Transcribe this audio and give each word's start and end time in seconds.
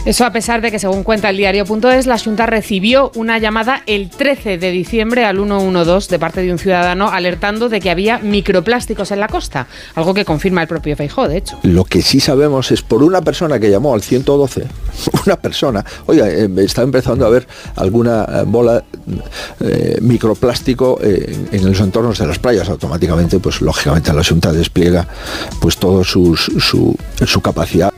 Eso 0.06 0.24
a 0.24 0.30
pesar 0.30 0.60
de 0.60 0.70
que, 0.70 0.78
según 0.78 1.02
cuenta 1.02 1.30
el 1.30 1.36
diario.es, 1.36 2.06
la 2.06 2.16
Junta 2.16 2.46
recibió 2.46 3.10
una 3.16 3.38
llamada 3.38 3.82
el 3.86 4.08
13 4.08 4.56
de 4.56 4.70
diciembre 4.70 5.24
al 5.24 5.36
112 5.36 6.08
de 6.08 6.18
parte 6.20 6.42
de 6.42 6.52
un 6.52 6.60
ciudadano 6.60 7.08
alertando 7.08 7.68
de 7.68 7.80
que 7.80 7.90
había 7.90 8.20
microplásticos 8.20 9.10
en 9.10 9.18
la 9.18 9.26
costa, 9.26 9.66
algo 9.96 10.14
que 10.14 10.24
confirma 10.24 10.62
el 10.62 10.68
propio 10.68 10.94
Feijó, 10.94 11.26
de 11.26 11.38
hecho. 11.38 11.58
Lo 11.64 11.84
que 11.84 12.02
sí 12.02 12.20
sabemos 12.20 12.70
es 12.70 12.82
por 12.82 13.02
una 13.02 13.20
persona 13.20 13.58
que 13.58 13.68
llamó 13.68 13.94
al 13.94 14.02
112, 14.02 14.68
una 15.26 15.36
persona, 15.40 15.84
oiga, 16.06 16.30
eh, 16.30 16.48
está 16.58 16.82
empezando 16.82 17.24
a 17.24 17.28
haber 17.28 17.48
alguna 17.74 18.26
eh, 18.26 18.44
bola 18.46 18.84
eh, 19.58 19.98
microplástico 20.02 21.00
en 21.02 21.66
los 21.66 21.80
entornos 21.80 22.18
de 22.18 22.28
las 22.28 22.38
playas. 22.38 22.68
Automáticamente, 22.68 23.40
pues 23.40 23.60
lógicamente 23.60 24.12
la 24.12 24.22
Junta 24.22 24.52
despliega 24.52 25.08
pues 25.60 25.78
todo 25.78 26.04
su 26.04 26.46
capacidad. 27.42 27.92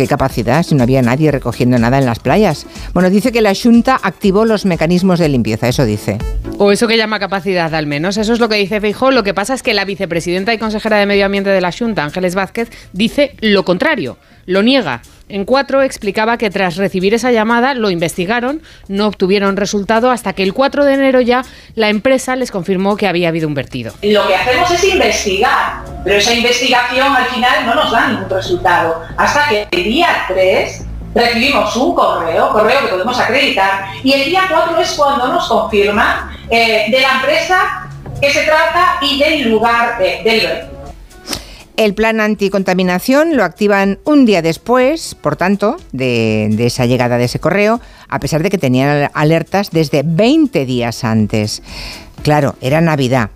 ¿Qué 0.00 0.06
capacidad 0.06 0.62
si 0.62 0.74
no 0.74 0.82
había 0.82 1.02
nadie 1.02 1.30
recogiendo 1.30 1.76
nada 1.76 1.98
en 1.98 2.06
las 2.06 2.20
playas? 2.20 2.66
Bueno, 2.94 3.10
dice 3.10 3.32
que 3.32 3.42
la 3.42 3.52
Junta 3.54 4.00
activó 4.02 4.46
los 4.46 4.64
mecanismos 4.64 5.18
de 5.18 5.28
limpieza, 5.28 5.68
eso 5.68 5.84
dice. 5.84 6.16
O 6.56 6.72
eso 6.72 6.88
que 6.88 6.96
llama 6.96 7.18
capacidad, 7.18 7.74
al 7.74 7.86
menos. 7.86 8.16
Eso 8.16 8.32
es 8.32 8.40
lo 8.40 8.48
que 8.48 8.56
dice 8.56 8.80
Feijó. 8.80 9.10
Lo 9.10 9.24
que 9.24 9.34
pasa 9.34 9.52
es 9.52 9.62
que 9.62 9.74
la 9.74 9.84
vicepresidenta 9.84 10.54
y 10.54 10.58
consejera 10.58 10.96
de 10.96 11.04
Medio 11.04 11.26
Ambiente 11.26 11.50
de 11.50 11.60
la 11.60 11.70
Junta, 11.70 12.02
Ángeles 12.02 12.34
Vázquez, 12.34 12.70
dice 12.94 13.34
lo 13.40 13.66
contrario, 13.66 14.16
lo 14.50 14.62
niega. 14.62 15.00
En 15.28 15.44
cuatro 15.44 15.80
explicaba 15.82 16.36
que 16.36 16.50
tras 16.50 16.76
recibir 16.76 17.14
esa 17.14 17.30
llamada 17.30 17.74
lo 17.74 17.88
investigaron, 17.88 18.62
no 18.88 19.06
obtuvieron 19.06 19.56
resultado 19.56 20.10
hasta 20.10 20.32
que 20.32 20.42
el 20.42 20.52
4 20.52 20.84
de 20.84 20.94
enero 20.94 21.20
ya 21.20 21.44
la 21.76 21.88
empresa 21.88 22.34
les 22.34 22.50
confirmó 22.50 22.96
que 22.96 23.06
había 23.06 23.28
habido 23.28 23.46
un 23.46 23.54
vertido. 23.54 23.94
Lo 24.02 24.26
que 24.26 24.34
hacemos 24.34 24.68
es 24.72 24.82
investigar, 24.82 25.84
pero 26.02 26.16
esa 26.16 26.34
investigación 26.34 27.14
al 27.14 27.26
final 27.26 27.66
no 27.66 27.76
nos 27.76 27.92
da 27.92 28.08
ningún 28.08 28.28
resultado. 28.28 29.02
Hasta 29.16 29.48
que 29.48 29.68
el 29.70 29.84
día 29.84 30.08
3 30.26 30.84
recibimos 31.14 31.76
un 31.76 31.94
correo, 31.94 32.50
correo 32.50 32.80
que 32.80 32.88
podemos 32.88 33.20
acreditar, 33.20 33.84
y 34.02 34.12
el 34.12 34.24
día 34.24 34.42
4 34.50 34.80
es 34.80 34.92
cuando 34.94 35.28
nos 35.28 35.46
confirman 35.46 36.28
eh, 36.50 36.86
de 36.90 37.00
la 37.00 37.20
empresa 37.20 37.88
que 38.20 38.30
se 38.30 38.42
trata 38.42 38.96
y 39.00 39.20
del 39.20 39.48
lugar 39.48 40.02
eh, 40.02 40.22
del 40.24 40.40
vertido. 40.40 40.79
El 41.80 41.94
plan 41.94 42.20
anticontaminación 42.20 43.38
lo 43.38 43.42
activan 43.42 44.00
un 44.04 44.26
día 44.26 44.42
después, 44.42 45.14
por 45.14 45.36
tanto, 45.36 45.78
de, 45.92 46.50
de 46.52 46.66
esa 46.66 46.84
llegada 46.84 47.16
de 47.16 47.24
ese 47.24 47.38
correo, 47.38 47.80
a 48.06 48.20
pesar 48.20 48.42
de 48.42 48.50
que 48.50 48.58
tenían 48.58 49.10
alertas 49.14 49.70
desde 49.70 50.02
20 50.04 50.66
días 50.66 51.04
antes. 51.04 51.62
Claro, 52.22 52.54
era 52.60 52.82
Navidad. 52.82 53.30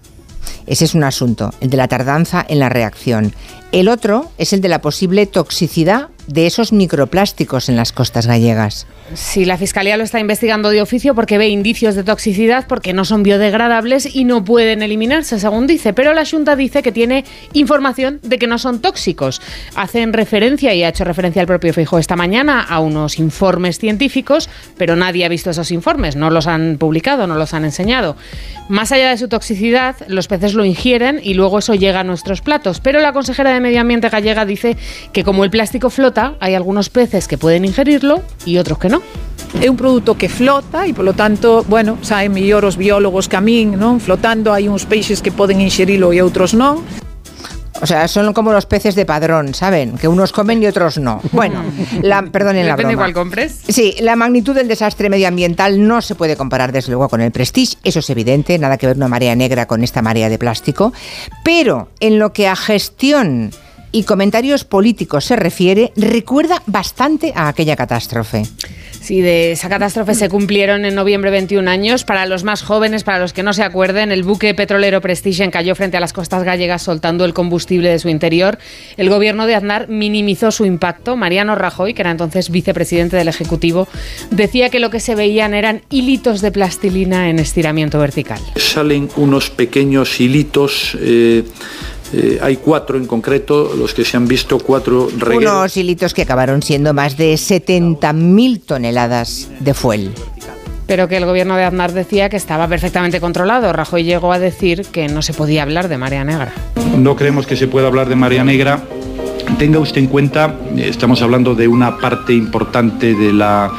Ese 0.66 0.84
es 0.84 0.94
un 0.94 1.04
asunto, 1.04 1.54
el 1.62 1.70
de 1.70 1.78
la 1.78 1.88
tardanza 1.88 2.44
en 2.46 2.58
la 2.58 2.68
reacción. 2.68 3.32
El 3.74 3.88
otro 3.88 4.30
es 4.38 4.52
el 4.52 4.60
de 4.60 4.68
la 4.68 4.80
posible 4.80 5.26
toxicidad 5.26 6.10
de 6.28 6.46
esos 6.46 6.72
microplásticos 6.72 7.68
en 7.68 7.74
las 7.74 7.92
costas 7.92 8.26
gallegas. 8.26 8.86
Sí, 9.12 9.44
la 9.44 9.58
Fiscalía 9.58 9.96
lo 9.96 10.04
está 10.04 10.18
investigando 10.18 10.70
de 10.70 10.80
oficio 10.80 11.14
porque 11.14 11.36
ve 11.36 11.48
indicios 11.48 11.94
de 11.94 12.04
toxicidad 12.04 12.66
porque 12.66 12.94
no 12.94 13.04
son 13.04 13.22
biodegradables 13.22 14.14
y 14.14 14.24
no 14.24 14.44
pueden 14.44 14.82
eliminarse, 14.82 15.38
según 15.38 15.66
dice. 15.66 15.92
Pero 15.92 16.14
la 16.14 16.24
Junta 16.24 16.56
dice 16.56 16.82
que 16.82 16.92
tiene 16.92 17.24
información 17.52 18.20
de 18.22 18.38
que 18.38 18.46
no 18.46 18.58
son 18.58 18.80
tóxicos. 18.80 19.42
Hacen 19.74 20.12
referencia, 20.12 20.72
y 20.72 20.82
ha 20.82 20.88
hecho 20.88 21.04
referencia 21.04 21.42
el 21.42 21.46
propio 21.46 21.74
Fijo 21.74 21.98
esta 21.98 22.16
mañana, 22.16 22.62
a 22.62 22.80
unos 22.80 23.18
informes 23.18 23.78
científicos, 23.78 24.48
pero 24.78 24.96
nadie 24.96 25.26
ha 25.26 25.28
visto 25.28 25.50
esos 25.50 25.70
informes, 25.70 26.16
no 26.16 26.30
los 26.30 26.46
han 26.46 26.78
publicado, 26.78 27.26
no 27.26 27.34
los 27.34 27.52
han 27.52 27.64
enseñado. 27.64 28.16
Más 28.68 28.92
allá 28.92 29.10
de 29.10 29.18
su 29.18 29.28
toxicidad, 29.28 29.96
los 30.08 30.26
peces 30.26 30.54
lo 30.54 30.64
ingieren 30.64 31.20
y 31.22 31.34
luego 31.34 31.58
eso 31.58 31.74
llega 31.74 32.00
a 32.00 32.04
nuestros 32.04 32.40
platos. 32.40 32.80
Pero 32.80 33.00
la 33.00 33.12
consejera 33.12 33.52
de 33.52 33.60
Medio 33.64 33.80
Ambiente 33.80 34.10
gallega 34.10 34.44
dice 34.44 34.76
que 35.14 35.24
como 35.24 35.42
el 35.42 35.48
plástico 35.48 35.88
flota, 35.88 36.34
hay 36.38 36.54
algunos 36.54 36.90
peces 36.90 37.26
que 37.26 37.38
pueden 37.38 37.64
ingerirlo 37.64 38.22
y 38.44 38.58
otros 38.58 38.76
que 38.78 38.90
no. 38.90 39.00
É 39.62 39.70
un 39.70 39.78
produto 39.78 40.18
que 40.18 40.28
flota 40.28 40.84
e, 40.84 40.92
polo 40.92 41.14
tanto, 41.14 41.64
bueno, 41.64 41.96
saben 42.02 42.36
mellor 42.36 42.68
os 42.68 42.76
biólogos 42.76 43.24
que 43.30 43.38
a 43.38 43.40
min, 43.40 43.80
non? 43.80 44.04
Flotando 44.04 44.52
hai 44.52 44.68
uns 44.68 44.84
peixes 44.84 45.24
que 45.24 45.32
poden 45.32 45.64
inxerilo 45.64 46.12
e 46.12 46.20
outros 46.20 46.52
non. 46.52 46.84
O 47.80 47.86
sea, 47.86 48.06
son 48.08 48.32
como 48.32 48.52
los 48.52 48.66
peces 48.66 48.94
de 48.94 49.04
padrón, 49.04 49.52
¿saben? 49.52 49.98
Que 49.98 50.06
unos 50.06 50.32
comen 50.32 50.62
y 50.62 50.66
otros 50.66 50.98
no. 50.98 51.20
Bueno, 51.32 51.62
la, 52.02 52.22
perdonen 52.32 52.66
la 52.66 52.76
Depende 52.76 52.94
broma. 52.94 53.06
cuál 53.06 53.14
compres. 53.14 53.60
Sí, 53.68 53.96
la 54.00 54.14
magnitud 54.16 54.54
del 54.54 54.68
desastre 54.68 55.10
medioambiental 55.10 55.86
no 55.86 56.00
se 56.00 56.14
puede 56.14 56.36
comparar 56.36 56.70
desde 56.72 56.92
luego 56.92 57.08
con 57.08 57.20
el 57.20 57.32
Prestige, 57.32 57.76
eso 57.82 57.98
es 57.98 58.08
evidente, 58.10 58.58
nada 58.58 58.76
que 58.78 58.86
ver 58.86 58.96
una 58.96 59.08
marea 59.08 59.34
negra 59.34 59.66
con 59.66 59.82
esta 59.82 60.02
marea 60.02 60.28
de 60.28 60.38
plástico, 60.38 60.92
pero 61.44 61.88
en 62.00 62.18
lo 62.18 62.32
que 62.32 62.46
a 62.46 62.54
gestión 62.56 63.50
y 63.94 64.02
comentarios 64.02 64.64
políticos 64.64 65.24
se 65.24 65.36
refiere, 65.36 65.92
recuerda 65.94 66.60
bastante 66.66 67.32
a 67.36 67.46
aquella 67.46 67.76
catástrofe. 67.76 68.42
Sí, 69.00 69.20
de 69.20 69.52
esa 69.52 69.68
catástrofe 69.68 70.14
se 70.14 70.30
cumplieron 70.30 70.86
en 70.86 70.94
noviembre 70.94 71.30
21 71.30 71.70
años. 71.70 72.04
Para 72.04 72.24
los 72.24 72.42
más 72.42 72.62
jóvenes, 72.62 73.04
para 73.04 73.18
los 73.18 73.34
que 73.34 73.42
no 73.42 73.52
se 73.52 73.62
acuerden, 73.62 74.10
el 74.10 74.22
buque 74.22 74.54
petrolero 74.54 75.02
Prestige 75.02 75.44
encalló 75.44 75.74
frente 75.74 75.98
a 75.98 76.00
las 76.00 76.14
costas 76.14 76.42
gallegas 76.42 76.82
soltando 76.82 77.26
el 77.26 77.34
combustible 77.34 77.90
de 77.90 77.98
su 77.98 78.08
interior. 78.08 78.58
El 78.96 79.10
gobierno 79.10 79.46
de 79.46 79.56
Aznar 79.56 79.88
minimizó 79.88 80.50
su 80.50 80.64
impacto. 80.64 81.16
Mariano 81.16 81.54
Rajoy, 81.54 81.92
que 81.92 82.00
era 82.00 82.10
entonces 82.10 82.50
vicepresidente 82.50 83.18
del 83.18 83.28
Ejecutivo, 83.28 83.86
decía 84.30 84.70
que 84.70 84.80
lo 84.80 84.88
que 84.88 85.00
se 85.00 85.14
veían 85.14 85.52
eran 85.52 85.82
hilitos 85.90 86.40
de 86.40 86.50
plastilina 86.50 87.28
en 87.28 87.38
estiramiento 87.38 87.98
vertical. 87.98 88.40
Salen 88.56 89.10
unos 89.16 89.50
pequeños 89.50 90.18
hilitos. 90.18 90.96
eh, 90.98 91.44
eh, 92.16 92.38
hay 92.40 92.58
cuatro 92.58 92.96
en 92.96 93.06
concreto, 93.06 93.72
los 93.76 93.92
que 93.92 94.04
se 94.04 94.16
han 94.16 94.28
visto, 94.28 94.58
cuatro 94.58 95.08
regueros. 95.18 95.52
Unos 95.52 95.76
hilitos 95.76 96.14
que 96.14 96.22
acabaron 96.22 96.62
siendo 96.62 96.94
más 96.94 97.16
de 97.16 97.34
70.000 97.34 98.62
toneladas 98.64 99.48
de 99.58 99.74
fuel. 99.74 100.12
Pero 100.86 101.08
que 101.08 101.16
el 101.16 101.24
gobierno 101.24 101.56
de 101.56 101.64
Aznar 101.64 101.92
decía 101.92 102.28
que 102.28 102.36
estaba 102.36 102.68
perfectamente 102.68 103.20
controlado. 103.20 103.72
Rajoy 103.72 104.04
llegó 104.04 104.32
a 104.32 104.38
decir 104.38 104.86
que 104.92 105.08
no 105.08 105.22
se 105.22 105.32
podía 105.32 105.62
hablar 105.62 105.88
de 105.88 105.98
marea 105.98 106.24
negra. 106.24 106.52
No 106.96 107.16
creemos 107.16 107.46
que 107.46 107.56
se 107.56 107.66
pueda 107.66 107.88
hablar 107.88 108.08
de 108.08 108.16
marea 108.16 108.44
negra. 108.44 108.82
Tenga 109.58 109.78
usted 109.78 110.00
en 110.00 110.06
cuenta, 110.08 110.56
eh, 110.76 110.86
estamos 110.88 111.22
hablando 111.22 111.54
de 111.54 111.68
una 111.68 111.98
parte 111.98 112.32
importante 112.32 113.14
de 113.14 113.32
la, 113.32 113.70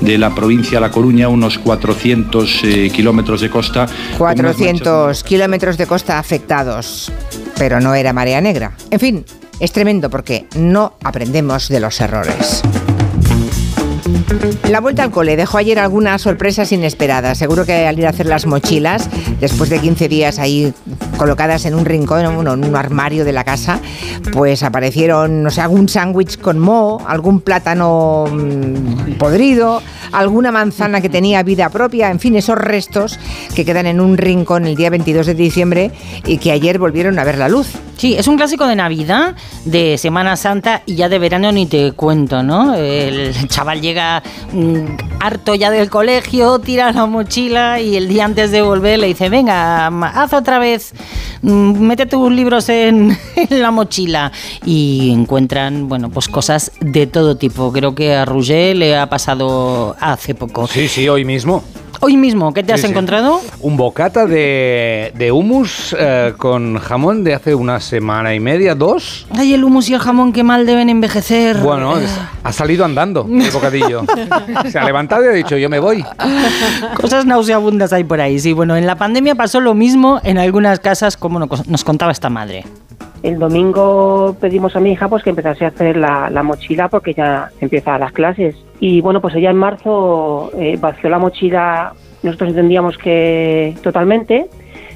de 0.00 0.18
la 0.18 0.34
provincia 0.34 0.78
de 0.78 0.80
La 0.80 0.90
Coruña, 0.90 1.28
unos 1.28 1.58
400 1.58 2.64
eh, 2.64 2.90
kilómetros 2.90 3.40
de 3.40 3.50
costa. 3.50 3.86
con 4.18 4.26
unas 4.26 4.58
manchas 4.58 4.82
400 4.82 5.24
kilómetros 5.24 5.76
de 5.76 5.86
costa 5.86 6.18
afectados, 6.18 7.12
pero 7.60 7.78
no 7.78 7.94
era 7.94 8.14
marea 8.14 8.40
negra. 8.40 8.72
En 8.90 8.98
fin, 8.98 9.24
es 9.60 9.70
tremendo 9.70 10.08
porque 10.08 10.46
no 10.56 10.94
aprendemos 11.04 11.68
de 11.68 11.78
los 11.78 12.00
errores. 12.00 12.62
La 14.70 14.80
vuelta 14.80 15.02
al 15.02 15.10
cole 15.10 15.36
dejó 15.36 15.58
ayer 15.58 15.78
algunas 15.78 16.22
sorpresas 16.22 16.72
inesperadas. 16.72 17.36
Seguro 17.36 17.66
que 17.66 17.86
al 17.86 17.98
ir 17.98 18.06
a 18.06 18.10
hacer 18.10 18.24
las 18.24 18.46
mochilas, 18.46 19.10
después 19.40 19.68
de 19.68 19.78
15 19.78 20.08
días 20.08 20.38
ahí 20.38 20.72
colocadas 21.20 21.66
en 21.66 21.74
un 21.74 21.84
rincón, 21.84 22.34
bueno, 22.34 22.54
en 22.54 22.64
un 22.64 22.74
armario 22.74 23.26
de 23.26 23.32
la 23.32 23.44
casa, 23.44 23.78
pues 24.32 24.62
aparecieron, 24.62 25.42
no 25.42 25.50
sé, 25.50 25.60
algún 25.60 25.86
sándwich 25.86 26.40
con 26.40 26.58
moho, 26.58 27.06
algún 27.06 27.42
plátano 27.42 28.24
mm, 28.26 29.18
podrido, 29.18 29.82
alguna 30.12 30.50
manzana 30.50 31.02
que 31.02 31.10
tenía 31.10 31.42
vida 31.42 31.68
propia, 31.68 32.10
en 32.10 32.20
fin, 32.20 32.36
esos 32.36 32.56
restos 32.56 33.18
que 33.54 33.66
quedan 33.66 33.84
en 33.84 34.00
un 34.00 34.16
rincón 34.16 34.66
el 34.66 34.76
día 34.76 34.88
22 34.88 35.26
de 35.26 35.34
diciembre 35.34 35.90
y 36.24 36.38
que 36.38 36.52
ayer 36.52 36.78
volvieron 36.78 37.18
a 37.18 37.24
ver 37.24 37.36
la 37.36 37.50
luz. 37.50 37.68
Sí, 38.00 38.14
es 38.14 38.26
un 38.26 38.38
clásico 38.38 38.66
de 38.66 38.76
Navidad, 38.76 39.36
de 39.66 39.98
Semana 39.98 40.34
Santa 40.36 40.80
y 40.86 40.94
ya 40.94 41.10
de 41.10 41.18
verano 41.18 41.52
ni 41.52 41.66
te 41.66 41.92
cuento, 41.92 42.42
¿no? 42.42 42.74
El 42.74 43.34
chaval 43.48 43.82
llega 43.82 44.22
mm, 44.54 45.20
harto 45.20 45.54
ya 45.54 45.70
del 45.70 45.90
colegio, 45.90 46.60
tira 46.60 46.92
la 46.92 47.04
mochila 47.04 47.78
y 47.78 47.96
el 47.96 48.08
día 48.08 48.24
antes 48.24 48.52
de 48.52 48.62
volver 48.62 49.00
le 49.00 49.08
dice, 49.08 49.28
venga, 49.28 49.88
haz 49.88 50.32
otra 50.32 50.58
vez, 50.58 50.94
mm, 51.42 51.80
mete 51.80 52.06
tus 52.06 52.30
libros 52.32 52.68
en, 52.68 53.16
en 53.36 53.62
la 53.62 53.70
mochila. 53.70 54.32
Y 54.64 55.10
encuentran, 55.12 55.88
bueno, 55.88 56.10
pues 56.10 56.28
cosas 56.28 56.72
de 56.80 57.06
todo 57.06 57.36
tipo. 57.36 57.72
Creo 57.72 57.94
que 57.94 58.14
a 58.14 58.24
Roger 58.24 58.76
le 58.76 58.96
ha 58.96 59.08
pasado 59.08 59.96
hace 60.00 60.34
poco. 60.34 60.66
Sí, 60.66 60.88
sí, 60.88 61.08
hoy 61.08 61.24
mismo. 61.24 61.62
Hoy 62.02 62.16
mismo, 62.16 62.54
¿qué 62.54 62.62
te 62.62 62.72
has 62.72 62.82
encontrado? 62.84 63.42
Un 63.60 63.76
bocata 63.76 64.24
de, 64.24 65.12
de 65.14 65.30
hummus 65.32 65.94
eh, 65.98 66.32
con 66.38 66.78
jamón 66.78 67.24
de 67.24 67.34
hace 67.34 67.54
una 67.54 67.78
semana 67.78 68.34
y 68.34 68.40
media, 68.40 68.74
dos. 68.74 69.26
Ay, 69.36 69.52
el 69.52 69.62
humus 69.64 69.90
y 69.90 69.94
el 69.94 70.00
jamón, 70.00 70.32
qué 70.32 70.42
mal 70.42 70.64
deben 70.64 70.88
envejecer. 70.88 71.58
Bueno, 71.58 71.98
es- 71.98 72.10
ha 72.42 72.52
salido 72.52 72.86
andando 72.86 73.26
el 73.30 73.50
bocadillo. 73.50 74.04
Se 74.70 74.78
ha 74.78 74.84
levantado 74.84 75.24
y 75.26 75.28
ha 75.28 75.32
dicho, 75.32 75.58
yo 75.58 75.68
me 75.68 75.78
voy. 75.78 76.02
Cosas 76.94 77.26
nauseabundas 77.26 77.92
hay 77.92 78.04
por 78.04 78.20
ahí. 78.22 78.38
Sí, 78.40 78.54
bueno, 78.54 78.76
en 78.76 78.86
la 78.86 78.94
pandemia 78.96 79.34
pasó 79.34 79.60
lo 79.60 79.74
mismo 79.74 80.20
en 80.24 80.38
algunas 80.38 80.80
casas, 80.80 81.18
como 81.18 81.38
no- 81.38 81.48
nos 81.66 81.84
contaba 81.84 82.12
esta 82.12 82.30
madre. 82.30 82.64
El 83.22 83.38
domingo 83.38 84.34
pedimos 84.40 84.76
a 84.76 84.80
mi 84.80 84.92
hija 84.92 85.08
pues 85.08 85.22
que 85.22 85.30
empezase 85.30 85.64
a 85.64 85.68
hacer 85.68 85.96
la, 85.96 86.30
la 86.30 86.42
mochila 86.42 86.88
porque 86.88 87.12
ya 87.12 87.50
empiezan 87.60 88.00
las 88.00 88.12
clases. 88.12 88.56
Y 88.80 89.00
bueno, 89.02 89.20
pues 89.20 89.34
ella 89.34 89.50
en 89.50 89.56
marzo 89.56 90.50
eh, 90.56 90.78
vació 90.80 91.10
la 91.10 91.18
mochila, 91.18 91.92
nosotros 92.22 92.50
entendíamos 92.50 92.96
que 92.96 93.76
totalmente, 93.82 94.46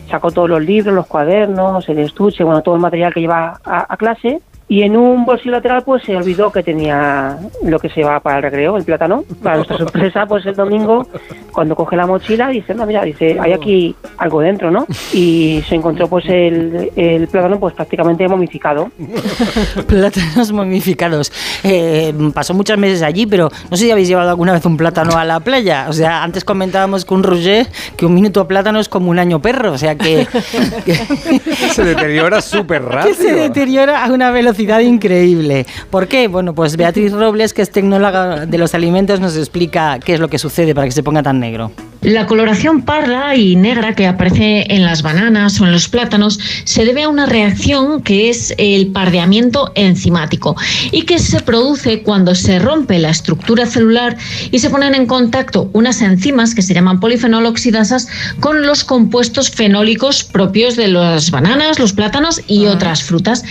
sacó 0.09 0.31
todos 0.31 0.49
los 0.49 0.65
libros, 0.65 0.95
los 0.95 1.07
cuadernos, 1.07 1.87
el 1.89 1.99
estuche, 1.99 2.45
bueno, 2.45 2.63
todo 2.63 2.77
el 2.77 2.81
material 2.81 3.13
que 3.13 3.21
lleva 3.21 3.61
a 3.65 3.97
clase. 3.99 4.41
Y 4.67 4.83
en 4.83 4.97
un 4.97 5.27
bolsillo 5.27 5.53
lateral 5.53 5.83
pues 5.85 6.03
se 6.05 6.17
olvidó 6.17 6.51
que 6.51 6.63
tenía 6.63 7.39
lo 7.65 7.79
que 7.79 7.91
se 7.91 7.97
llevaba 7.97 8.21
para 8.21 8.39
el 8.39 8.43
recreo, 8.45 8.77
el 8.79 8.85
plátano. 8.85 9.23
Para 9.43 9.57
nuestra 9.57 9.77
sorpresa, 9.77 10.25
pues 10.27 10.47
el 10.47 10.55
domingo, 10.55 11.07
cuando 11.53 11.77
coge 11.77 11.97
la 11.97 12.07
mochila, 12.07 12.49
dice, 12.49 12.75
no, 12.75 12.87
mira, 12.87 13.03
dice, 13.03 13.37
hay 13.39 13.53
aquí 13.53 13.95
algo 14.17 14.41
dentro, 14.41 14.71
¿no? 14.71 14.87
Y 15.13 15.63
se 15.69 15.75
encontró 15.75 16.09
pues 16.09 16.25
el, 16.29 16.91
el 16.97 17.29
plátano 17.29 17.61
pues 17.61 17.75
prácticamente 17.75 18.27
momificado. 18.27 18.91
Plátanos 19.87 20.51
momificados. 20.53 21.31
Eh, 21.63 22.15
pasó 22.33 22.55
muchos 22.55 22.79
meses 22.79 23.03
allí, 23.03 23.27
pero 23.27 23.51
no 23.71 23.77
sé 23.77 23.85
si 23.85 23.91
habéis 23.91 24.09
llevado 24.09 24.31
alguna 24.31 24.55
vez 24.55 24.65
un 24.65 24.79
plátano 24.79 25.19
a 25.19 25.27
la 25.27 25.41
playa. 25.41 25.87
O 25.91 25.93
sea, 25.93 26.23
antes 26.23 26.43
comentábamos 26.43 27.05
con 27.05 27.23
Roger 27.23 27.67
que 27.99 28.07
un 28.07 28.15
minuto 28.15 28.49
plátano 28.49 28.81
es 28.81 28.89
como 28.89 29.11
un 29.11 29.19
año 29.19 29.43
perro. 29.43 29.73
O 29.73 29.79
sea, 29.79 29.95
que, 29.95 30.27
Se 31.73 31.85
deteriora 31.85 32.41
súper 32.41 32.83
que 32.83 32.89
rápido. 32.89 33.15
se 33.15 33.35
deteriora 33.35 34.05
a 34.05 34.11
una 34.11 34.31
velocidad 34.31 34.54
increíble. 34.61 35.67
¿Por 35.91 36.09
qué? 36.09 36.29
Bueno, 36.29 36.55
pues 36.55 36.77
Beatriz 36.77 37.13
Robles, 37.13 37.53
que 37.53 37.63
es 37.63 37.71
tecnóloga 37.71 38.47
de 38.47 38.59
los 38.59 38.75
alimentos, 38.75 39.21
nos 39.21 39.37
explica 39.37 39.99
qué 39.99 40.15
es 40.15 40.21
lo 40.21 40.29
que 40.29 40.39
sucede 40.39 40.75
para 40.75 40.87
que 40.87 40.93
se 40.93 41.03
ponga 41.03 41.23
tan 41.23 41.41
negro. 41.41 41.73
La 42.05 42.27
coloración 42.27 42.83
parda 42.83 43.35
y 43.35 43.57
negra 43.57 43.95
que 43.95 44.07
aparece 44.07 44.67
en 44.69 44.85
las 44.85 45.01
bananas 45.01 45.59
o 45.59 45.65
en 45.65 45.73
los 45.73 45.89
plátanos 45.89 46.39
se 46.65 46.85
debe 46.85 47.05
a 47.05 47.09
una 47.09 47.25
reacción 47.25 48.03
que 48.03 48.29
es 48.29 48.53
el 48.59 48.89
pardeamiento 48.89 49.73
enzimático 49.75 50.55
y 50.93 51.07
que 51.07 51.19
se 51.19 51.41
produce 51.41 52.03
cuando 52.03 52.35
se 52.35 52.59
rompe 52.59 52.99
la 52.99 53.09
estructura 53.09 53.65
celular 53.65 54.19
y 54.51 54.59
se 54.59 54.69
ponen 54.69 54.95
en 54.95 55.07
contacto 55.07 55.71
unas 55.73 56.03
enzimas 56.03 56.55
que 56.55 56.61
se 56.61 56.75
llaman 56.75 57.01
polifenol 57.01 57.47
oxidasas 57.47 58.07
con 58.39 58.67
los 58.67 58.85
compuestos 58.85 59.51
fenólicos 59.51 60.25
propios 60.25 60.77
de 60.77 60.89
las 60.89 61.31
bananas, 61.31 61.79
los 61.79 61.95
plátanos 61.95 62.43
y 62.47 62.67
otras 62.67 63.03
frutas. 63.03 63.45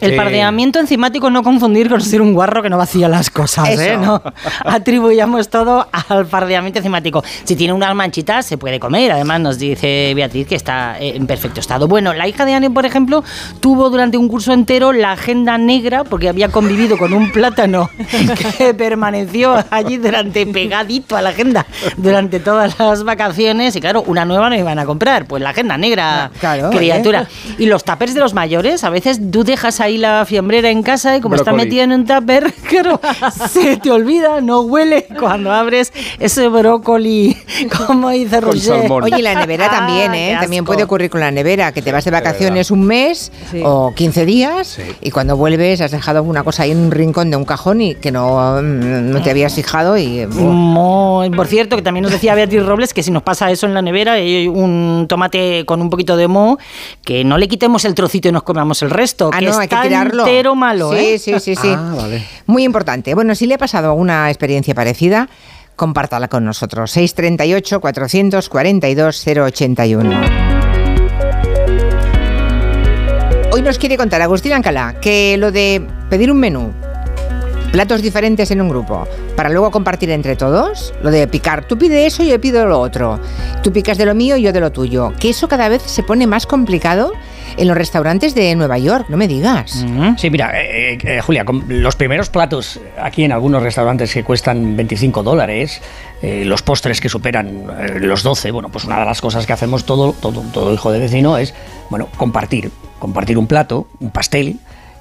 El 0.00 0.16
pardeamiento 0.16 0.78
enzimático 0.78 1.30
no 1.30 1.42
confundir 1.42 1.88
con 1.88 2.00
ser 2.00 2.20
un 2.20 2.34
guarro 2.34 2.62
que 2.62 2.68
no 2.68 2.76
vacía 2.76 3.08
las 3.08 3.30
cosas, 3.30 3.68
Eso. 3.70 3.82
¿eh? 3.82 3.96
No. 3.96 4.22
Atribuyamos 4.64 5.48
todo 5.48 5.86
al 6.08 6.26
pardeamiento 6.26 6.78
enzimático. 6.80 7.24
Si 7.44 7.56
tiene 7.56 7.72
unas 7.72 7.94
manchitas, 7.94 8.44
se 8.46 8.58
puede 8.58 8.78
comer. 8.78 9.12
Además, 9.12 9.40
nos 9.40 9.58
dice 9.58 10.12
Beatriz 10.14 10.46
que 10.46 10.54
está 10.54 10.98
eh, 11.00 11.16
en 11.16 11.26
perfecto 11.26 11.60
estado. 11.60 11.88
Bueno, 11.88 12.12
la 12.12 12.28
hija 12.28 12.44
de 12.44 12.54
Anne, 12.54 12.70
por 12.70 12.84
ejemplo, 12.84 13.24
tuvo 13.60 13.88
durante 13.90 14.18
un 14.18 14.28
curso 14.28 14.52
entero 14.52 14.92
la 14.92 15.12
agenda 15.12 15.56
negra 15.58 16.04
porque 16.04 16.28
había 16.28 16.48
convivido 16.48 16.98
con 16.98 17.12
un 17.12 17.32
plátano 17.32 17.88
que 18.58 18.74
permaneció 18.74 19.64
allí 19.70 19.96
durante 19.96 20.46
pegadito 20.46 21.16
a 21.16 21.22
la 21.22 21.30
agenda 21.30 21.66
durante 21.96 22.40
todas 22.40 22.78
las 22.78 23.02
vacaciones. 23.02 23.74
Y 23.76 23.80
claro, 23.80 24.02
una 24.06 24.24
nueva 24.24 24.50
no 24.50 24.56
iban 24.56 24.78
a 24.78 24.84
comprar. 24.84 25.26
Pues 25.26 25.42
la 25.42 25.50
agenda 25.50 25.78
negra, 25.78 26.30
Claro, 26.38 26.70
criatura. 26.70 27.26
Y 27.58 27.66
los 27.66 27.84
tapers 27.84 28.14
de 28.14 28.20
los 28.20 28.34
mayores, 28.34 28.84
a 28.84 28.90
veces 28.90 29.20
tú 29.30 29.44
dejas 29.44 29.80
ahí 29.80 29.85
la 29.96 30.24
fiambrera 30.26 30.70
en 30.70 30.82
casa 30.82 31.16
y 31.16 31.20
como 31.20 31.36
está 31.36 31.52
metida 31.52 31.84
en 31.84 31.92
un 31.92 32.04
tupper, 32.04 32.52
claro, 32.68 33.00
se 33.50 33.76
te 33.78 33.90
olvida, 33.90 34.40
no 34.40 34.60
huele 34.62 35.06
cuando 35.18 35.52
abres 35.52 35.92
ese 36.18 36.48
brócoli, 36.48 37.36
como 37.86 38.10
dice 38.10 38.40
Roger. 38.40 38.90
Oye, 38.90 39.18
y 39.18 39.22
la 39.22 39.34
nevera 39.34 39.70
también, 39.70 40.14
¿eh? 40.14 40.36
También 40.40 40.64
puede 40.64 40.82
ocurrir 40.84 41.10
con 41.10 41.20
la 41.20 41.30
nevera, 41.30 41.72
que 41.72 41.82
te 41.82 41.92
vas 41.92 42.04
de 42.04 42.10
vacaciones 42.10 42.70
un 42.70 42.84
mes 42.84 43.32
Sí. 43.50 43.60
o 43.64 43.92
15 43.94 44.26
días 44.26 44.66
Sí. 44.66 44.82
y 45.00 45.10
cuando 45.10 45.36
vuelves 45.36 45.80
has 45.80 45.90
dejado 45.92 46.22
una 46.22 46.42
cosa 46.42 46.64
ahí 46.64 46.72
en 46.72 46.78
un 46.78 46.90
rincón 46.90 47.30
de 47.30 47.36
un 47.36 47.44
cajón 47.44 47.80
y 47.80 47.94
que 47.94 48.10
no, 48.10 48.60
mm, 48.60 49.10
no 49.10 49.22
te 49.22 49.30
habías 49.30 49.54
fijado 49.54 49.96
y... 49.96 50.26
por 51.34 51.46
cierto, 51.46 51.76
que 51.76 51.82
también 51.82 52.02
nos 52.02 52.12
decía 52.12 52.34
Beatriz 52.34 52.64
Robles 52.64 52.92
que 52.94 53.02
si 53.02 53.10
nos 53.10 53.22
pasa 53.22 53.50
eso 53.50 53.66
en 53.66 53.74
la 53.74 53.82
nevera, 53.82 54.12
hay 54.14 54.48
un 54.48 55.06
tomate 55.08 55.64
con 55.66 55.80
un 55.80 55.90
poquito 55.90 56.16
de 56.16 56.28
moho, 56.28 56.58
que 57.04 57.24
no 57.24 57.38
le 57.38 57.48
quitemos 57.48 57.84
el 57.84 57.94
trocito 57.94 58.28
y 58.28 58.32
nos 58.32 58.42
comamos 58.42 58.82
el 58.82 58.90
resto, 58.90 59.30
Ah, 59.32 59.38
que 59.38 59.46
no, 59.46 59.52
hay 59.52 59.58
que 59.58 59.64
está 59.64 59.75
tirarlo. 59.82 60.26
entero 60.26 60.54
malo, 60.54 60.92
sí, 60.92 60.98
¿eh? 60.98 61.18
Sí, 61.18 61.40
sí, 61.40 61.54
sí. 61.56 61.68
Ah, 61.74 61.94
vale. 61.96 62.24
Muy 62.46 62.64
importante. 62.64 63.14
Bueno, 63.14 63.34
si 63.34 63.46
le 63.46 63.54
ha 63.54 63.58
pasado 63.58 63.90
alguna 63.90 64.28
experiencia 64.30 64.74
parecida, 64.74 65.28
compártala 65.76 66.28
con 66.28 66.44
nosotros. 66.44 66.90
638 66.90 67.80
442 67.80 69.24
081. 69.26 70.20
Hoy 73.52 73.62
nos 73.62 73.78
quiere 73.78 73.96
contar 73.96 74.20
Agustín 74.20 74.52
Ancalá 74.52 75.00
que 75.00 75.36
lo 75.38 75.50
de 75.50 75.86
pedir 76.10 76.30
un 76.30 76.38
menú, 76.38 76.72
platos 77.72 78.02
diferentes 78.02 78.50
en 78.50 78.60
un 78.60 78.68
grupo, 78.68 79.08
para 79.34 79.48
luego 79.48 79.70
compartir 79.70 80.10
entre 80.10 80.36
todos, 80.36 80.92
lo 81.02 81.10
de 81.10 81.26
picar, 81.26 81.66
tú 81.66 81.78
pide 81.78 82.06
eso 82.06 82.22
y 82.22 82.28
yo 82.28 82.40
pido 82.40 82.66
lo 82.66 82.80
otro, 82.80 83.18
tú 83.62 83.72
picas 83.72 83.96
de 83.96 84.04
lo 84.04 84.14
mío 84.14 84.36
y 84.36 84.42
yo 84.42 84.52
de 84.52 84.60
lo 84.60 84.72
tuyo, 84.72 85.14
que 85.18 85.30
eso 85.30 85.48
cada 85.48 85.68
vez 85.68 85.80
se 85.82 86.02
pone 86.02 86.26
más 86.26 86.46
complicado 86.46 87.12
en 87.56 87.68
los 87.68 87.76
restaurantes 87.76 88.34
de 88.34 88.54
Nueva 88.56 88.78
York, 88.78 89.06
no 89.08 89.16
me 89.16 89.28
digas. 89.28 89.84
Sí, 90.18 90.30
mira, 90.30 90.50
eh, 90.60 90.98
eh, 91.02 91.20
Julia, 91.20 91.44
con 91.44 91.64
los 91.68 91.96
primeros 91.96 92.28
platos 92.28 92.80
aquí 93.00 93.24
en 93.24 93.32
algunos 93.32 93.62
restaurantes 93.62 94.12
que 94.12 94.24
cuestan 94.24 94.76
25 94.76 95.22
dólares, 95.22 95.80
eh, 96.22 96.44
los 96.44 96.62
postres 96.62 97.00
que 97.00 97.08
superan 97.08 97.64
eh, 97.80 97.98
los 98.00 98.22
12, 98.22 98.50
bueno, 98.50 98.68
pues 98.70 98.84
una 98.84 98.98
de 99.00 99.04
las 99.06 99.20
cosas 99.20 99.46
que 99.46 99.52
hacemos 99.52 99.84
todo, 99.84 100.12
todo, 100.12 100.40
todo 100.52 100.72
hijo 100.72 100.90
de 100.92 100.98
vecino 100.98 101.36
es, 101.38 101.54
bueno, 101.90 102.08
compartir, 102.16 102.70
compartir 102.98 103.38
un 103.38 103.46
plato, 103.46 103.88
un 104.00 104.10
pastel, 104.10 104.56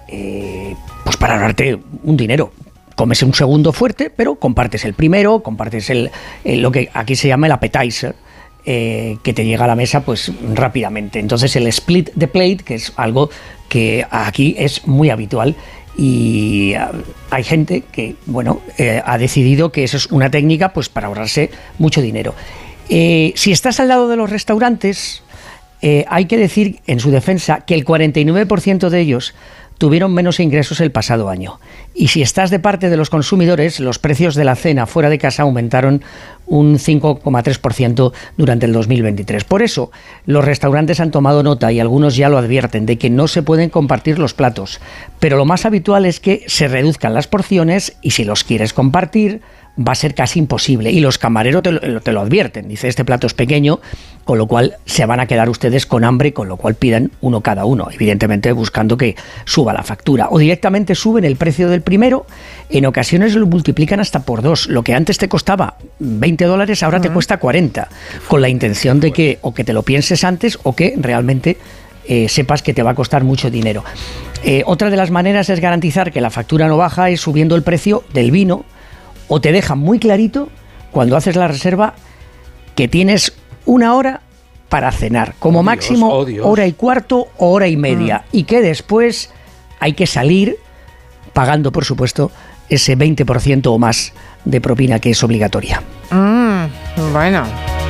eh, 0.07 0.75
pues 1.03 1.17
para 1.17 1.33
ahorrarte 1.35 1.79
un 2.03 2.17
dinero. 2.17 2.51
Comes 2.95 3.21
un 3.23 3.33
segundo 3.33 3.73
fuerte, 3.73 4.09
pero 4.09 4.35
compartes 4.35 4.85
el 4.85 4.93
primero, 4.93 5.41
compartes 5.43 5.89
el- 5.89 6.11
lo 6.45 6.71
que 6.71 6.89
aquí 6.93 7.15
se 7.17 7.27
llama 7.27 7.47
el 7.47 7.51
appetizer, 7.51 8.15
eh, 8.65 9.17
que 9.23 9.33
te 9.33 9.45
llega 9.45 9.65
a 9.65 9.67
la 9.67 9.75
mesa 9.75 10.01
pues 10.01 10.31
rápidamente. 10.53 11.19
Entonces 11.19 11.55
el 11.55 11.67
split 11.67 12.09
the 12.17 12.27
plate, 12.27 12.57
que 12.57 12.75
es 12.75 12.93
algo 12.95 13.29
que 13.69 14.05
aquí 14.09 14.55
es 14.57 14.87
muy 14.87 15.09
habitual 15.09 15.55
y 15.97 16.73
ah, 16.73 16.91
hay 17.29 17.43
gente 17.43 17.83
que 17.91 18.15
bueno 18.25 18.61
eh, 18.77 19.01
ha 19.03 19.17
decidido 19.17 19.71
que 19.71 19.83
eso 19.83 19.97
es 19.97 20.07
una 20.07 20.29
técnica 20.29 20.73
pues 20.73 20.89
para 20.89 21.07
ahorrarse 21.07 21.51
mucho 21.79 22.01
dinero. 22.01 22.33
Eh, 22.89 23.33
si 23.35 23.51
estás 23.51 23.79
al 23.79 23.87
lado 23.87 24.07
de 24.07 24.15
los 24.15 24.29
restaurantes, 24.29 25.23
eh, 25.81 26.05
hay 26.07 26.25
que 26.25 26.37
decir 26.37 26.79
en 26.87 26.99
su 26.99 27.11
defensa 27.11 27.61
que 27.61 27.75
el 27.75 27.85
49% 27.85 28.89
de 28.89 28.99
ellos 28.99 29.33
tuvieron 29.77 30.13
menos 30.13 30.39
ingresos 30.39 30.79
el 30.79 30.91
pasado 30.91 31.29
año. 31.29 31.59
Y 31.93 32.09
si 32.09 32.21
estás 32.21 32.49
de 32.49 32.59
parte 32.59 32.89
de 32.89 32.97
los 32.97 33.09
consumidores, 33.09 33.79
los 33.79 33.99
precios 33.99 34.35
de 34.35 34.45
la 34.45 34.55
cena 34.55 34.85
fuera 34.85 35.09
de 35.09 35.17
casa 35.17 35.43
aumentaron 35.43 36.03
un 36.45 36.75
5,3% 36.75 38.13
durante 38.37 38.65
el 38.65 38.73
2023. 38.73 39.43
Por 39.45 39.61
eso, 39.61 39.91
los 40.25 40.45
restaurantes 40.45 40.99
han 40.99 41.11
tomado 41.11 41.43
nota 41.43 41.71
y 41.71 41.79
algunos 41.79 42.15
ya 42.15 42.29
lo 42.29 42.37
advierten 42.37 42.85
de 42.85 42.97
que 42.97 43.09
no 43.09 43.27
se 43.27 43.43
pueden 43.43 43.69
compartir 43.69 44.19
los 44.19 44.33
platos. 44.33 44.79
Pero 45.19 45.37
lo 45.37 45.45
más 45.45 45.65
habitual 45.65 46.05
es 46.05 46.19
que 46.19 46.43
se 46.47 46.67
reduzcan 46.67 47.13
las 47.13 47.27
porciones 47.27 47.97
y 48.01 48.11
si 48.11 48.25
los 48.25 48.43
quieres 48.43 48.73
compartir, 48.73 49.41
va 49.77 49.91
a 49.91 49.95
ser 49.95 50.15
casi 50.15 50.39
imposible. 50.39 50.91
Y 50.91 50.99
los 50.99 51.17
camareros 51.17 51.63
te 51.63 51.71
lo, 51.71 52.01
te 52.01 52.11
lo 52.11 52.21
advierten. 52.21 52.67
Dice, 52.67 52.87
este 52.87 53.05
plato 53.05 53.27
es 53.27 53.33
pequeño, 53.33 53.79
con 54.23 54.37
lo 54.37 54.47
cual 54.47 54.77
se 54.85 55.05
van 55.05 55.19
a 55.19 55.27
quedar 55.27 55.49
ustedes 55.49 55.85
con 55.85 56.03
hambre, 56.03 56.33
con 56.33 56.47
lo 56.47 56.57
cual 56.57 56.75
pidan 56.75 57.11
uno 57.21 57.41
cada 57.41 57.65
uno, 57.65 57.87
evidentemente 57.91 58.51
buscando 58.51 58.97
que 58.97 59.15
suba 59.45 59.73
la 59.73 59.83
factura. 59.83 60.27
O 60.31 60.39
directamente 60.39 60.95
suben 60.95 61.25
el 61.25 61.35
precio 61.35 61.69
del 61.69 61.81
primero, 61.81 62.25
en 62.69 62.85
ocasiones 62.85 63.35
lo 63.35 63.45
multiplican 63.45 63.99
hasta 63.99 64.23
por 64.23 64.41
dos. 64.41 64.67
Lo 64.67 64.83
que 64.83 64.93
antes 64.93 65.17
te 65.17 65.27
costaba 65.29 65.75
20 65.99 66.45
dólares, 66.45 66.81
ahora 66.83 67.01
te 67.01 67.09
cuesta 67.09 67.37
40, 67.37 67.87
con 68.27 68.41
la 68.41 68.49
intención 68.49 68.99
de 68.99 69.11
que 69.11 69.39
o 69.41 69.53
que 69.53 69.63
te 69.63 69.73
lo 69.73 69.83
pienses 69.83 70.23
antes 70.23 70.57
o 70.63 70.75
que 70.75 70.95
realmente 70.97 71.57
eh, 72.07 72.29
sepas 72.29 72.61
que 72.61 72.73
te 72.73 72.83
va 72.83 72.91
a 72.91 72.95
costar 72.95 73.23
mucho 73.23 73.49
dinero. 73.49 73.83
Eh, 74.43 74.63
otra 74.65 74.89
de 74.89 74.97
las 74.97 75.11
maneras 75.11 75.49
es 75.49 75.59
garantizar 75.59 76.11
que 76.11 76.21
la 76.21 76.29
factura 76.29 76.67
no 76.67 76.77
baja 76.77 77.09
es 77.09 77.21
subiendo 77.21 77.55
el 77.55 77.63
precio 77.63 78.03
del 78.13 78.31
vino 78.31 78.63
o 79.27 79.41
te 79.41 79.51
dejan 79.51 79.79
muy 79.79 79.99
clarito 79.99 80.49
cuando 80.91 81.17
haces 81.17 81.35
la 81.35 81.47
reserva 81.47 81.93
que 82.75 82.87
tienes 82.87 83.33
una 83.65 83.95
hora 83.95 84.21
para 84.69 84.91
cenar, 84.91 85.35
como 85.39 85.59
Oh, 85.59 85.61
Dios, 85.61 85.65
máximo 85.65 86.09
oh, 86.09 86.25
Dios. 86.25 86.45
hora 86.45 86.65
y 86.67 86.73
cuarto 86.73 87.27
o 87.37 87.51
hora 87.51 87.67
y 87.67 87.77
media, 87.77 88.25
y 88.31 88.43
que 88.43 88.61
después 88.61 89.31
hay 89.79 89.93
que 89.93 90.07
salir 90.07 90.57
pagando, 91.33 91.71
por 91.71 91.85
supuesto, 91.85 92.31
ese 92.69 92.97
20% 92.97 93.67
o 93.67 93.77
más 93.77 94.13
de 94.43 94.59
propina 94.61 94.99
que 94.99 95.11
es 95.11 95.23
obligatoria. 95.23 95.81
Mm, 96.11 96.65
bueno. 97.11 97.43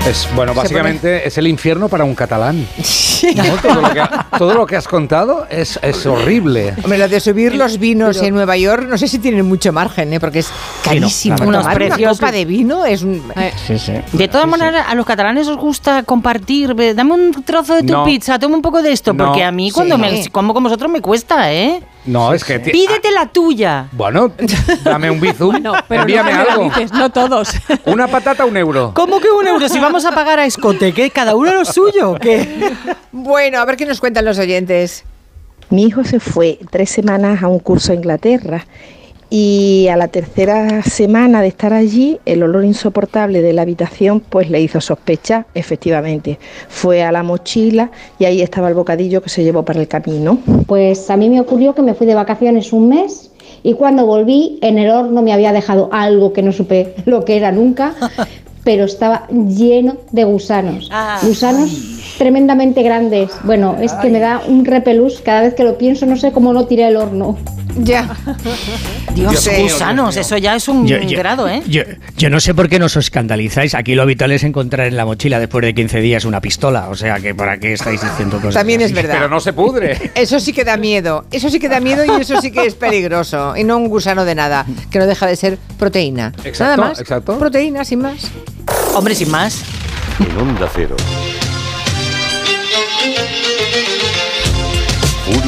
Es, 0.08 0.28
bueno, 0.36 0.54
básicamente 0.54 1.28
es 1.28 1.36
el 1.40 1.48
infierno 1.48 1.90
para 1.90 2.04
un 2.04 2.14
catalán. 2.14 2.68
¿no? 3.36 3.56
Todo, 3.58 3.82
lo 3.82 3.90
que, 3.92 4.00
ha- 4.02 4.28
todo 4.38 4.54
lo 4.54 4.66
que 4.68 4.76
has 4.76 4.88
contado 4.88 5.48
es, 5.50 5.80
es 5.82 6.06
horrible. 6.06 6.76
Hombre, 6.84 7.00
lo 7.00 7.08
de 7.08 7.20
subir 7.20 7.56
los 7.56 7.80
vinos 7.80 8.22
en 8.22 8.36
Nueva 8.36 8.56
York, 8.56 8.88
no 8.88 9.00
sé 9.00 9.08
si 9.08 9.18
tienen 9.18 9.48
mucho 9.48 9.74
margen, 9.74 10.14
¿eh? 10.14 10.20
porque 10.20 10.40
es 10.40 10.52
carísimo. 10.84 11.36
claro. 11.38 11.50
Unos 11.50 11.64
Tomar 11.64 11.82
una 11.82 12.10
copa 12.10 12.32
de 12.32 12.46
vino 12.46 12.86
es 12.86 13.02
un... 13.02 13.24
Sí, 13.66 13.80
sí. 13.80 13.94
De 14.14 14.28
todas 14.28 14.46
maneras, 14.48 14.86
a 14.88 14.94
los 14.94 15.08
catalanes 15.08 15.48
os 15.48 15.58
gusta 15.58 16.04
compartir. 16.04 16.76
Dame 16.94 17.14
un 17.14 17.44
trozo 17.44 17.74
de 17.74 17.82
tu 17.82 17.94
No. 17.94 18.04
pizza, 18.04 18.38
toma 18.38 18.56
un 18.58 18.62
poco 18.62 18.84
de 18.84 18.92
esto, 18.92 19.12
No. 19.14 19.26
porque 19.26 19.44
a 19.44 19.52
mí 19.52 19.72
cuando 19.72 19.96
Sí. 19.96 20.02
me 20.02 20.30
como 20.30 20.54
con 20.54 20.64
vosotros 20.64 20.92
me 20.92 21.02
cuesta, 21.02 21.52
¿eh? 21.52 21.82
No, 22.06 22.34
es 22.34 22.44
que... 22.44 22.60
Pídete 22.60 23.12
la 23.12 23.28
tuya. 23.28 23.88
Bueno, 23.92 24.32
dame 24.84 25.10
un 25.10 25.20
bizum, 25.20 25.62
No, 25.62 25.74
pero 25.88 26.02
envíame 26.02 26.34
no 26.34 26.40
algo. 26.40 26.72
no 26.94 27.12
todos. 27.12 27.50
Una 27.86 28.08
patata, 28.08 28.46
un 28.46 28.56
euro. 28.58 28.92
¿Cómo 28.94 29.20
que 29.20 29.30
un 29.30 29.48
euro? 29.48 29.68
Si 29.70 29.80
vamos 29.80 30.06
a 30.06 30.12
pagar 30.12 30.40
a 30.40 30.46
escote, 30.46 30.94
¿qué? 30.94 31.10
¿Cada 31.10 31.36
uno 31.36 31.54
lo 31.54 31.66
suyo? 31.66 32.18
Bueno, 33.12 33.60
a 33.60 33.66
ver 33.66 33.76
qué 33.78 33.86
nos 33.86 34.00
cuentan 34.00 34.26
los 34.26 34.38
oyentes. 34.38 35.04
Mi 35.70 35.84
hijo 35.84 36.04
se 36.04 36.20
fue 36.20 36.60
tres 36.70 36.92
semanas 36.92 37.42
a 37.42 37.48
un 37.48 37.60
curso 37.60 37.92
a 37.92 37.96
Inglaterra 37.96 38.66
y 39.38 39.90
a 39.90 39.98
la 39.98 40.08
tercera 40.08 40.82
semana 40.82 41.42
de 41.42 41.50
estar 41.50 41.74
allí 41.74 42.22
el 42.26 42.42
olor 42.42 42.64
insoportable 42.64 43.42
de 43.42 43.52
la 43.52 43.64
habitación 43.64 44.22
pues 44.22 44.50
le 44.50 44.62
hizo 44.62 44.80
sospechar, 44.80 45.46
efectivamente. 45.54 46.40
Fue 46.70 47.04
a 47.04 47.12
la 47.12 47.22
mochila 47.22 47.92
y 48.18 48.24
ahí 48.24 48.42
estaba 48.42 48.70
el 48.70 48.76
bocadillo 48.76 49.22
que 49.22 49.28
se 49.28 49.44
llevó 49.44 49.66
para 49.66 49.82
el 49.82 49.90
camino. 49.90 50.40
Pues 50.68 51.10
a 51.10 51.18
mí 51.18 51.30
me 51.30 51.42
ocurrió 51.42 51.76
que 51.76 51.82
me 51.82 51.96
fui 51.96 52.08
de 52.08 52.16
vacaciones 52.16 52.72
un 52.72 52.88
mes 52.88 53.30
y 53.62 53.74
cuando 53.74 54.06
volví 54.06 54.58
en 54.62 54.80
el 54.80 54.90
horno 54.90 55.22
me 55.22 55.34
había 55.34 55.52
dejado 55.52 55.90
algo 55.92 56.32
que 56.32 56.42
no 56.42 56.54
supe 56.54 56.96
lo 57.04 57.26
que 57.26 57.36
era 57.36 57.52
nunca, 57.52 57.94
pero 58.64 58.86
estaba 58.86 59.28
lleno 59.28 59.98
de 60.14 60.24
gusanos. 60.24 60.90
Gusanos 61.24 61.95
tremendamente 62.18 62.82
grandes. 62.84 63.32
Bueno, 63.44 63.78
es 63.82 63.92
que 63.94 64.10
me 64.10 64.20
da 64.20 64.42
un 64.46 64.66
repelús 64.66 65.22
cada 65.24 65.42
vez 65.42 65.54
que 65.54 65.64
lo 65.64 65.78
pienso, 65.78 66.06
no 66.06 66.16
sé 66.18 66.32
cómo 66.32 66.54
no 66.54 66.66
tiré 66.66 66.88
el 66.88 66.96
horno. 66.98 67.38
Ya. 67.78 68.16
Dios, 69.14 69.32
Dios 69.32 69.48
mío, 69.48 69.64
gusanos, 69.64 70.16
Dios 70.16 70.26
eso 70.26 70.38
ya 70.38 70.56
es 70.56 70.68
un 70.70 70.88
Yo- 70.88 70.98
yo- 71.00 71.18
grado, 71.18 71.48
¿eh? 71.50 71.62
Yo, 71.68 71.82
yo 72.18 72.30
no 72.30 72.40
sé 72.40 72.54
por 72.54 72.70
qué 72.70 72.80
nos 72.80 72.96
escandalizáis. 72.96 73.76
Aquí 73.76 73.96
lo 73.96 74.04
habitual 74.04 74.32
es 74.32 74.44
encontrar 74.46 74.88
en 74.88 74.96
la 74.96 75.04
mochila 75.06 75.40
después 75.40 75.64
de 75.66 75.74
15 75.74 76.00
días 76.00 76.24
una 76.24 76.40
pistola. 76.40 76.88
O 76.90 76.96
sea, 76.96 77.20
que 77.20 77.36
¿para 77.36 77.58
qué 77.60 77.74
estáis 77.74 78.00
diciendo 78.02 78.38
cosas 78.38 78.54
También 78.56 78.80
es 78.80 78.86
así? 78.86 78.94
verdad. 78.94 79.16
Pero 79.16 79.28
no 79.30 79.40
se 79.42 79.52
pudre. 79.52 80.12
Eso 80.16 80.40
sí 80.40 80.54
que 80.54 80.64
da 80.64 80.78
miedo. 80.78 81.26
Eso 81.32 81.50
sí 81.50 81.60
que 81.60 81.68
da 81.68 81.82
miedo 81.82 82.04
y 82.06 82.22
eso 82.22 82.40
sí 82.42 82.50
que 82.52 82.66
es 82.66 82.76
peligroso. 82.76 83.58
Y 83.58 83.64
no 83.66 83.76
un 83.78 83.90
gusano 83.90 84.24
de 84.24 84.36
nada, 84.36 84.66
que 84.90 85.00
no 85.00 85.06
deja 85.06 85.28
de 85.28 85.36
ser 85.36 85.58
proteína. 85.78 86.32
Exacto, 86.46 86.64
nada 86.64 86.78
más. 86.90 87.00
exacto. 87.02 87.38
Proteína, 87.38 87.84
sin 87.84 88.00
más. 88.00 88.32
Hombre, 88.94 89.16
sin 89.16 89.30
más. 89.32 89.64
En 90.20 90.38
Onda 90.38 90.70
Cero. 90.74 90.96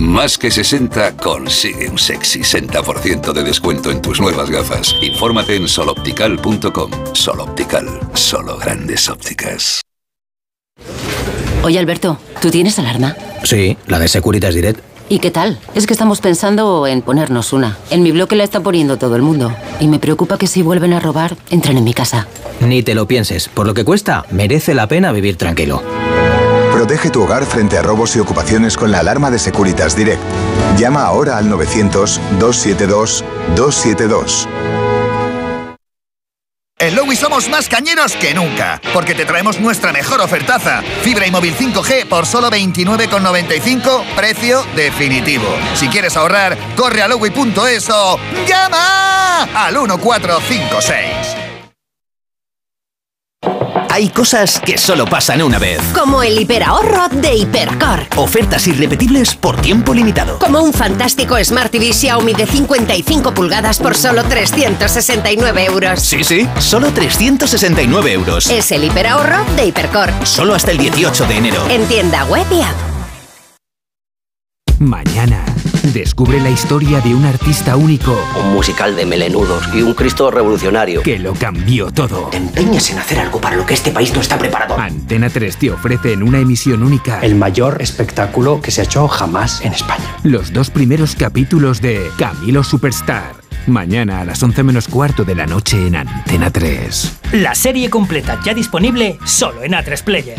Más 0.00 0.38
que 0.38 0.50
60 0.50 1.18
consigue 1.18 1.90
un 1.90 1.98
sexy 1.98 2.40
60% 2.40 3.34
de 3.34 3.42
descuento 3.42 3.90
en 3.90 4.00
tus 4.00 4.18
nuevas 4.18 4.48
gafas. 4.48 4.94
Infórmate 5.02 5.56
en 5.56 5.68
soloptical.com. 5.68 6.90
Soloptical, 7.12 7.86
solo 8.14 8.56
grandes 8.56 9.10
ópticas. 9.10 9.82
Oye, 11.62 11.78
Alberto, 11.78 12.18
¿tú 12.40 12.50
tienes 12.50 12.78
alarma? 12.78 13.14
Sí, 13.44 13.76
la 13.88 13.98
de 13.98 14.08
Securitas 14.08 14.54
Direct. 14.54 14.80
¿Y 15.10 15.18
qué 15.18 15.30
tal? 15.30 15.60
Es 15.74 15.86
que 15.86 15.92
estamos 15.92 16.22
pensando 16.22 16.86
en 16.86 17.02
ponernos 17.02 17.52
una. 17.52 17.76
En 17.90 18.02
mi 18.02 18.10
bloque 18.10 18.36
la 18.36 18.44
está 18.44 18.60
poniendo 18.60 18.96
todo 18.96 19.16
el 19.16 19.22
mundo. 19.22 19.54
Y 19.80 19.88
me 19.88 19.98
preocupa 19.98 20.38
que 20.38 20.46
si 20.46 20.62
vuelven 20.62 20.94
a 20.94 21.00
robar, 21.00 21.36
entren 21.50 21.76
en 21.76 21.84
mi 21.84 21.92
casa. 21.92 22.26
Ni 22.60 22.82
te 22.82 22.94
lo 22.94 23.06
pienses. 23.06 23.50
Por 23.50 23.66
lo 23.66 23.74
que 23.74 23.84
cuesta, 23.84 24.24
merece 24.30 24.72
la 24.72 24.86
pena 24.86 25.12
vivir 25.12 25.36
tranquilo. 25.36 25.82
Protege 26.80 27.10
tu 27.10 27.22
hogar 27.22 27.44
frente 27.44 27.76
a 27.76 27.82
robos 27.82 28.16
y 28.16 28.20
ocupaciones 28.20 28.78
con 28.78 28.90
la 28.90 29.00
alarma 29.00 29.30
de 29.30 29.38
Securitas 29.38 29.94
Direct. 29.94 30.22
Llama 30.78 31.02
ahora 31.02 31.36
al 31.36 31.50
900-272-272. 31.50 34.48
En 36.78 36.96
Lowy 36.96 37.16
somos 37.16 37.50
más 37.50 37.68
cañeros 37.68 38.16
que 38.16 38.32
nunca, 38.32 38.80
porque 38.94 39.14
te 39.14 39.26
traemos 39.26 39.60
nuestra 39.60 39.92
mejor 39.92 40.22
ofertaza. 40.22 40.80
Fibra 41.02 41.26
y 41.26 41.30
móvil 41.30 41.54
5G 41.54 42.08
por 42.08 42.24
solo 42.24 42.50
29,95, 42.50 44.14
precio 44.16 44.64
definitivo. 44.74 45.48
Si 45.74 45.88
quieres 45.88 46.16
ahorrar, 46.16 46.56
corre 46.78 47.02
a 47.02 47.08
lowy.es 47.08 47.90
o 47.90 48.18
llama 48.48 49.42
al 49.52 49.74
1456. 49.74 51.39
Hay 54.00 54.08
cosas 54.08 54.58
que 54.64 54.78
solo 54.78 55.04
pasan 55.04 55.42
una 55.42 55.58
vez. 55.58 55.78
Como 55.92 56.22
el 56.22 56.40
hiperahorro 56.40 57.10
de 57.10 57.34
Hipercor. 57.34 58.06
Ofertas 58.16 58.66
irrepetibles 58.66 59.34
por 59.34 59.60
tiempo 59.60 59.92
limitado. 59.92 60.38
Como 60.38 60.62
un 60.62 60.72
fantástico 60.72 61.36
Smart 61.44 61.70
TV 61.70 61.92
Xiaomi 61.92 62.32
de 62.32 62.46
55 62.46 63.34
pulgadas 63.34 63.78
por 63.78 63.94
solo 63.94 64.24
369 64.24 65.64
euros. 65.66 66.00
Sí, 66.00 66.24
sí, 66.24 66.48
solo 66.58 66.88
369 66.94 68.12
euros. 68.14 68.48
Es 68.48 68.72
el 68.72 68.84
hiperahorro 68.84 69.44
de 69.54 69.66
Hipercor. 69.66 70.10
Solo 70.24 70.54
hasta 70.54 70.70
el 70.70 70.78
18 70.78 71.26
de 71.26 71.36
enero. 71.36 71.62
En 71.68 71.84
tienda 71.84 72.24
web 72.24 72.46
y 72.50 72.62
app. 72.62 72.76
Mañana. 74.78 75.44
Descubre 75.82 76.38
la 76.40 76.50
historia 76.50 77.00
de 77.00 77.14
un 77.14 77.24
artista 77.24 77.76
único 77.76 78.16
Un 78.38 78.52
musical 78.52 78.94
de 78.96 79.06
melenudos 79.06 79.64
y 79.74 79.82
un 79.82 79.94
Cristo 79.94 80.30
revolucionario. 80.30 81.02
que 81.02 81.18
lo 81.18 81.32
cambió 81.34 81.90
todo. 81.90 82.28
Te 82.30 82.36
empeñes 82.36 82.90
en 82.90 82.98
hacer 82.98 83.18
algo 83.18 83.40
para 83.40 83.56
lo 83.56 83.64
que 83.66 83.74
este 83.74 83.90
país 83.90 84.12
no 84.14 84.20
está 84.20 84.38
preparado. 84.38 84.78
Antena 84.78 85.30
3 85.30 85.56
te 85.56 85.70
ofrece 85.70 86.12
en 86.12 86.22
una 86.22 86.38
emisión 86.38 86.82
única 86.82 87.20
El 87.20 87.34
mayor 87.34 87.80
espectáculo 87.80 88.60
que 88.60 88.70
se 88.70 88.82
ha 88.82 88.84
hecho 88.84 89.08
jamás 89.08 89.62
en 89.62 89.72
España. 89.72 90.04
los 90.22 90.52
dos 90.52 90.70
primeros 90.70 91.16
capítulos 91.16 91.80
de 91.80 92.10
Camilo 92.18 92.62
Superstar. 92.62 93.34
Mañana 93.66 94.20
a 94.20 94.24
las 94.24 94.42
11 94.42 94.62
menos 94.62 94.86
cuarto 94.88 95.24
de 95.24 95.34
la 95.34 95.46
noche 95.46 95.86
en 95.86 95.96
Antena 95.96 96.50
3. 96.50 97.12
La 97.32 97.54
serie 97.54 97.88
completa 97.90 98.38
ya 98.44 98.54
disponible 98.54 99.18
solo 99.24 99.62
en 99.62 99.72
A3 99.72 100.02
Player. 100.04 100.38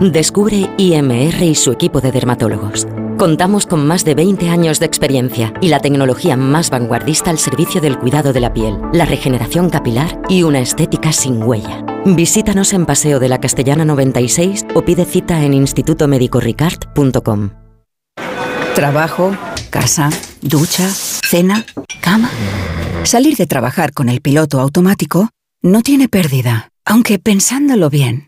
Descubre 0.00 0.70
IMR 0.78 1.42
y 1.42 1.54
su 1.56 1.72
equipo 1.72 2.00
de 2.00 2.12
dermatólogos. 2.12 2.86
Contamos 3.18 3.66
con 3.66 3.84
más 3.84 4.04
de 4.04 4.14
20 4.14 4.48
años 4.48 4.78
de 4.78 4.86
experiencia 4.86 5.52
y 5.60 5.68
la 5.68 5.80
tecnología 5.80 6.36
más 6.36 6.70
vanguardista 6.70 7.30
al 7.30 7.38
servicio 7.38 7.80
del 7.80 7.98
cuidado 7.98 8.32
de 8.32 8.38
la 8.38 8.52
piel, 8.52 8.78
la 8.92 9.06
regeneración 9.06 9.70
capilar 9.70 10.22
y 10.28 10.44
una 10.44 10.60
estética 10.60 11.12
sin 11.12 11.42
huella. 11.42 11.84
Visítanos 12.04 12.72
en 12.74 12.86
Paseo 12.86 13.18
de 13.18 13.28
la 13.28 13.40
Castellana 13.40 13.84
96 13.84 14.66
o 14.74 14.84
pide 14.84 15.04
cita 15.04 15.42
en 15.42 15.52
institutomedicoricard.com. 15.54 17.50
Trabajo, 18.76 19.36
casa, 19.70 20.10
ducha, 20.40 20.88
cena, 20.88 21.64
cama. 22.00 22.30
Salir 23.02 23.36
de 23.36 23.46
trabajar 23.46 23.92
con 23.92 24.08
el 24.08 24.20
piloto 24.20 24.60
automático 24.60 25.30
no 25.60 25.82
tiene 25.82 26.08
pérdida, 26.08 26.70
aunque 26.84 27.18
pensándolo 27.18 27.90
bien, 27.90 28.27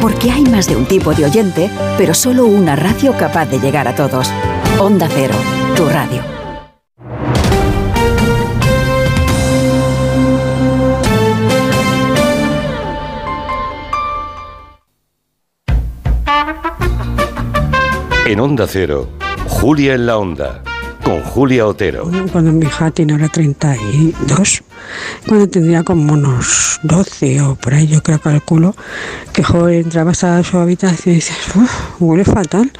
Porque 0.00 0.30
hay 0.30 0.44
más 0.44 0.66
de 0.66 0.76
un 0.76 0.86
tipo 0.86 1.12
de 1.12 1.26
oyente, 1.26 1.70
pero 1.98 2.14
solo 2.14 2.46
una 2.46 2.74
radio 2.74 3.12
capaz 3.16 3.46
de 3.46 3.60
llegar 3.60 3.86
a 3.86 3.94
todos. 3.94 4.32
Onda 4.78 5.08
Cero, 5.12 5.34
tu 5.76 5.86
radio. 5.86 6.22
En 18.26 18.38
Onda 18.38 18.66
Cero, 18.68 19.08
Julia 19.48 19.94
en 19.94 20.06
la 20.06 20.16
Onda, 20.16 20.62
con 21.02 21.22
Julia 21.22 21.66
Otero. 21.66 22.10
Cuando 22.32 22.52
mi 22.52 22.66
hija 22.66 22.90
tiene 22.90 23.12
ahora 23.12 23.28
32, 23.28 24.62
cuando 25.26 25.48
tendría 25.48 25.82
como 25.82 26.12
unos 26.12 26.80
12 26.82 27.40
o 27.42 27.54
por 27.54 27.74
ahí, 27.74 27.86
yo 27.86 28.02
creo, 28.02 28.20
calculo, 28.20 28.74
que 29.32 29.42
joven 29.42 29.82
entrabas 29.82 30.24
a 30.24 30.42
su 30.42 30.58
habitación 30.58 31.12
y 31.12 31.16
dices, 31.16 31.36
uff, 31.54 32.00
huele 32.00 32.24
fatal. 32.24 32.70